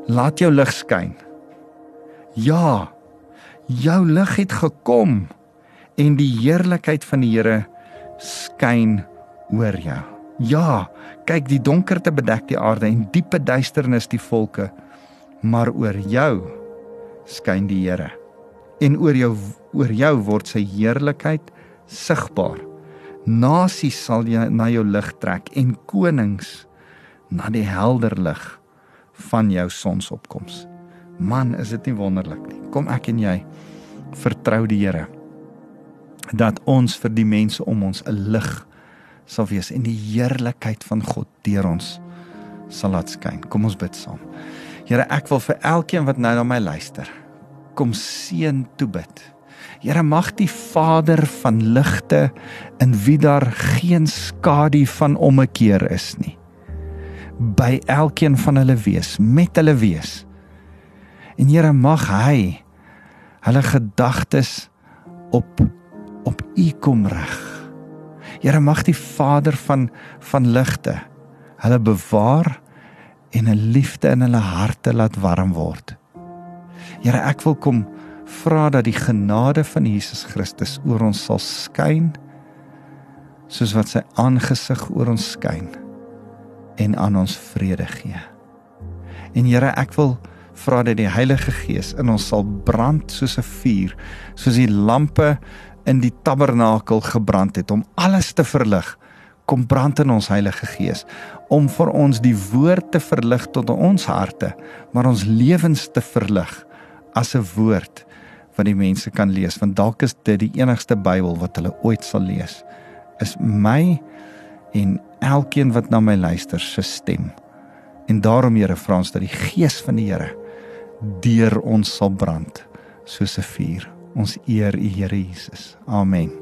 Laat 0.08 0.40
jou 0.40 0.50
lig 0.52 0.72
skyn. 0.72 1.12
Ja. 2.34 2.90
Jou 3.70 4.00
lig 4.08 4.36
het 4.40 4.56
gekom 4.62 5.26
en 6.00 6.16
die 6.18 6.30
heerlikheid 6.40 7.04
van 7.06 7.22
die 7.22 7.34
Here 7.36 7.58
skyn 8.20 9.00
oor 9.54 9.76
jou. 9.78 10.00
Ja, 10.40 10.88
kyk 11.28 11.50
die 11.50 11.60
donkerte 11.60 12.12
bedek 12.14 12.48
die 12.48 12.58
aarde 12.58 12.88
en 12.88 13.04
diepe 13.12 13.38
duisternis 13.38 14.08
die 14.08 14.20
volke, 14.20 14.70
maar 15.42 15.68
oor 15.70 15.98
jou 16.08 16.40
skyn 17.28 17.68
die 17.70 17.84
Here. 17.84 18.19
En 18.80 18.96
oor 18.96 19.16
jou 19.16 19.34
oor 19.76 19.92
jou 19.94 20.14
word 20.26 20.50
sy 20.50 20.64
heerlikheid 20.66 21.52
sigbaar. 21.86 22.58
Nasies 23.28 23.98
sal 24.06 24.26
jy 24.26 24.48
na 24.50 24.70
jou 24.72 24.82
lig 24.86 25.12
trek 25.22 25.50
en 25.58 25.76
konings 25.90 26.64
na 27.30 27.50
die 27.52 27.66
helder 27.68 28.16
lig 28.18 28.42
van 29.30 29.50
jou 29.52 29.68
sonsopkoms. 29.70 30.64
Man, 31.20 31.54
is 31.54 31.70
dit 31.76 31.90
nie 31.90 31.98
wonderlik 31.98 32.42
nie. 32.48 32.58
Kom 32.72 32.88
ek 32.90 33.10
en 33.12 33.20
jy 33.20 33.36
vertrou 34.16 34.64
die 34.66 34.80
Here 34.80 35.06
dat 36.30 36.60
ons 36.70 36.94
vir 37.02 37.10
die 37.10 37.26
mense 37.26 37.64
om 37.66 37.82
ons 37.82 38.02
'n 38.06 38.30
lig 38.32 38.66
sal 39.26 39.46
wees 39.46 39.70
en 39.70 39.82
die 39.82 39.96
heerlikheid 39.96 40.84
van 40.84 41.02
God 41.02 41.26
deur 41.42 41.66
ons 41.66 42.00
sal 42.68 42.90
laat 42.90 43.10
skyn. 43.10 43.40
Kom 43.48 43.64
ons 43.64 43.76
bid 43.76 43.94
saam. 43.94 44.20
Here, 44.86 45.06
ek 45.10 45.28
wil 45.28 45.40
vir 45.40 45.58
elkeen 45.62 46.04
wat 46.04 46.18
nou 46.18 46.34
na 46.34 46.42
my 46.42 46.58
luister, 46.58 47.08
kom 47.80 47.94
seën 47.96 48.66
toe 48.76 48.88
bid. 48.92 49.22
Here 49.80 50.02
mag 50.04 50.34
die 50.36 50.48
Vader 50.50 51.24
van 51.40 51.62
ligte 51.72 52.28
in 52.84 52.92
wie 53.06 53.16
daar 53.18 53.46
geen 53.80 54.04
skadu 54.06 54.84
van 54.98 55.16
ommekeer 55.16 55.86
is 55.92 56.12
nie 56.20 56.36
by 57.40 57.78
elkeen 57.88 58.36
van 58.36 58.60
hulle 58.60 58.76
wees 58.76 59.14
met 59.16 59.56
hulle 59.56 59.72
wees. 59.80 60.26
En 61.40 61.48
Here 61.48 61.72
mag 61.72 62.04
hy 62.12 62.60
hulle 63.46 63.62
gedagtes 63.64 64.68
op 65.32 65.62
op 66.28 66.42
U 66.60 66.66
kom 66.84 67.06
reg. 67.08 67.38
Here 68.42 68.60
mag 68.60 68.82
die 68.84 68.96
Vader 68.96 69.56
van 69.56 69.88
van 70.32 70.50
ligte 70.52 70.98
hulle 71.64 71.80
bewaar 71.80 72.60
en 73.32 73.48
'n 73.48 73.72
liefde 73.72 74.08
in 74.08 74.20
hulle 74.20 74.44
harte 74.44 74.92
laat 74.92 75.16
warm 75.16 75.52
word. 75.52 75.99
Here 77.00 77.20
ek 77.24 77.40
wil 77.46 77.56
kom 77.56 77.84
vra 78.42 78.68
dat 78.70 78.84
die 78.84 78.96
genade 78.96 79.64
van 79.64 79.86
Jesus 79.88 80.24
Christus 80.28 80.78
oor 80.84 81.02
ons 81.08 81.22
sal 81.24 81.40
skyn 81.42 82.10
soos 83.50 83.72
wat 83.74 83.90
sy 83.90 84.02
aangesig 84.20 84.82
oor 84.92 85.10
ons 85.14 85.32
skyn 85.34 85.66
en 86.80 86.94
aan 86.96 87.16
ons 87.20 87.34
vrede 87.52 87.86
gee. 87.98 88.20
En 89.34 89.48
Here, 89.48 89.72
ek 89.78 89.94
wil 89.98 90.14
vra 90.60 90.82
dat 90.86 90.98
die 91.00 91.08
Heilige 91.10 91.52
Gees 91.62 91.92
in 91.98 92.10
ons 92.12 92.28
sal 92.30 92.44
brand 92.66 93.10
soos 93.10 93.38
'n 93.38 93.42
vuur, 93.42 93.96
soos 94.34 94.56
die 94.56 94.70
lampe 94.70 95.38
in 95.86 96.00
die 96.00 96.12
tabernakel 96.24 97.00
gebrand 97.00 97.56
het 97.56 97.70
om 97.70 97.84
alles 97.96 98.32
te 98.32 98.44
verlig. 98.44 98.98
Kom 99.46 99.66
brand 99.66 99.98
in 99.98 100.10
ons 100.10 100.28
Heilige 100.28 100.66
Gees 100.66 101.04
om 101.48 101.68
vir 101.68 101.90
ons 101.90 102.20
die 102.20 102.36
woord 102.36 102.92
te 102.92 103.00
verlig 103.00 103.46
tot 103.50 103.70
ons 103.70 104.04
harte, 104.06 104.54
maar 104.92 105.06
ons 105.06 105.24
lewens 105.24 105.88
te 105.92 106.00
verlig 106.00 106.66
as 107.14 107.34
'n 107.34 107.44
woord 107.56 108.04
wat 108.56 108.66
die 108.66 108.74
mense 108.74 109.10
kan 109.10 109.32
lees 109.32 109.58
want 109.58 109.76
dalk 109.76 110.02
is 110.02 110.14
dit 110.24 110.38
die 110.40 110.52
enigste 110.60 110.96
Bybel 110.96 111.36
wat 111.38 111.56
hulle 111.56 111.74
ooit 111.82 112.04
sal 112.04 112.20
lees 112.20 112.62
is 113.20 113.36
my 113.38 114.00
en 114.72 115.00
elkeen 115.20 115.72
wat 115.72 115.90
na 115.90 116.00
my 116.00 116.16
luister 116.16 116.60
se 116.60 116.82
stem. 116.82 117.30
En 118.08 118.20
daarom 118.20 118.56
Here 118.56 118.76
vra 118.76 119.00
ons 119.02 119.12
dat 119.12 119.22
die 119.22 119.32
gees 119.32 119.80
van 119.86 120.00
die 120.00 120.10
Here 120.10 120.34
deur 121.22 121.60
ons 121.60 121.96
sal 121.96 122.10
brand 122.10 122.64
soos 123.04 123.38
'n 123.38 123.42
vuur. 123.42 123.90
Ons 124.14 124.38
eer 124.46 124.74
u 124.74 124.88
Here 124.88 125.16
Jesus. 125.16 125.76
Amen 125.86 126.39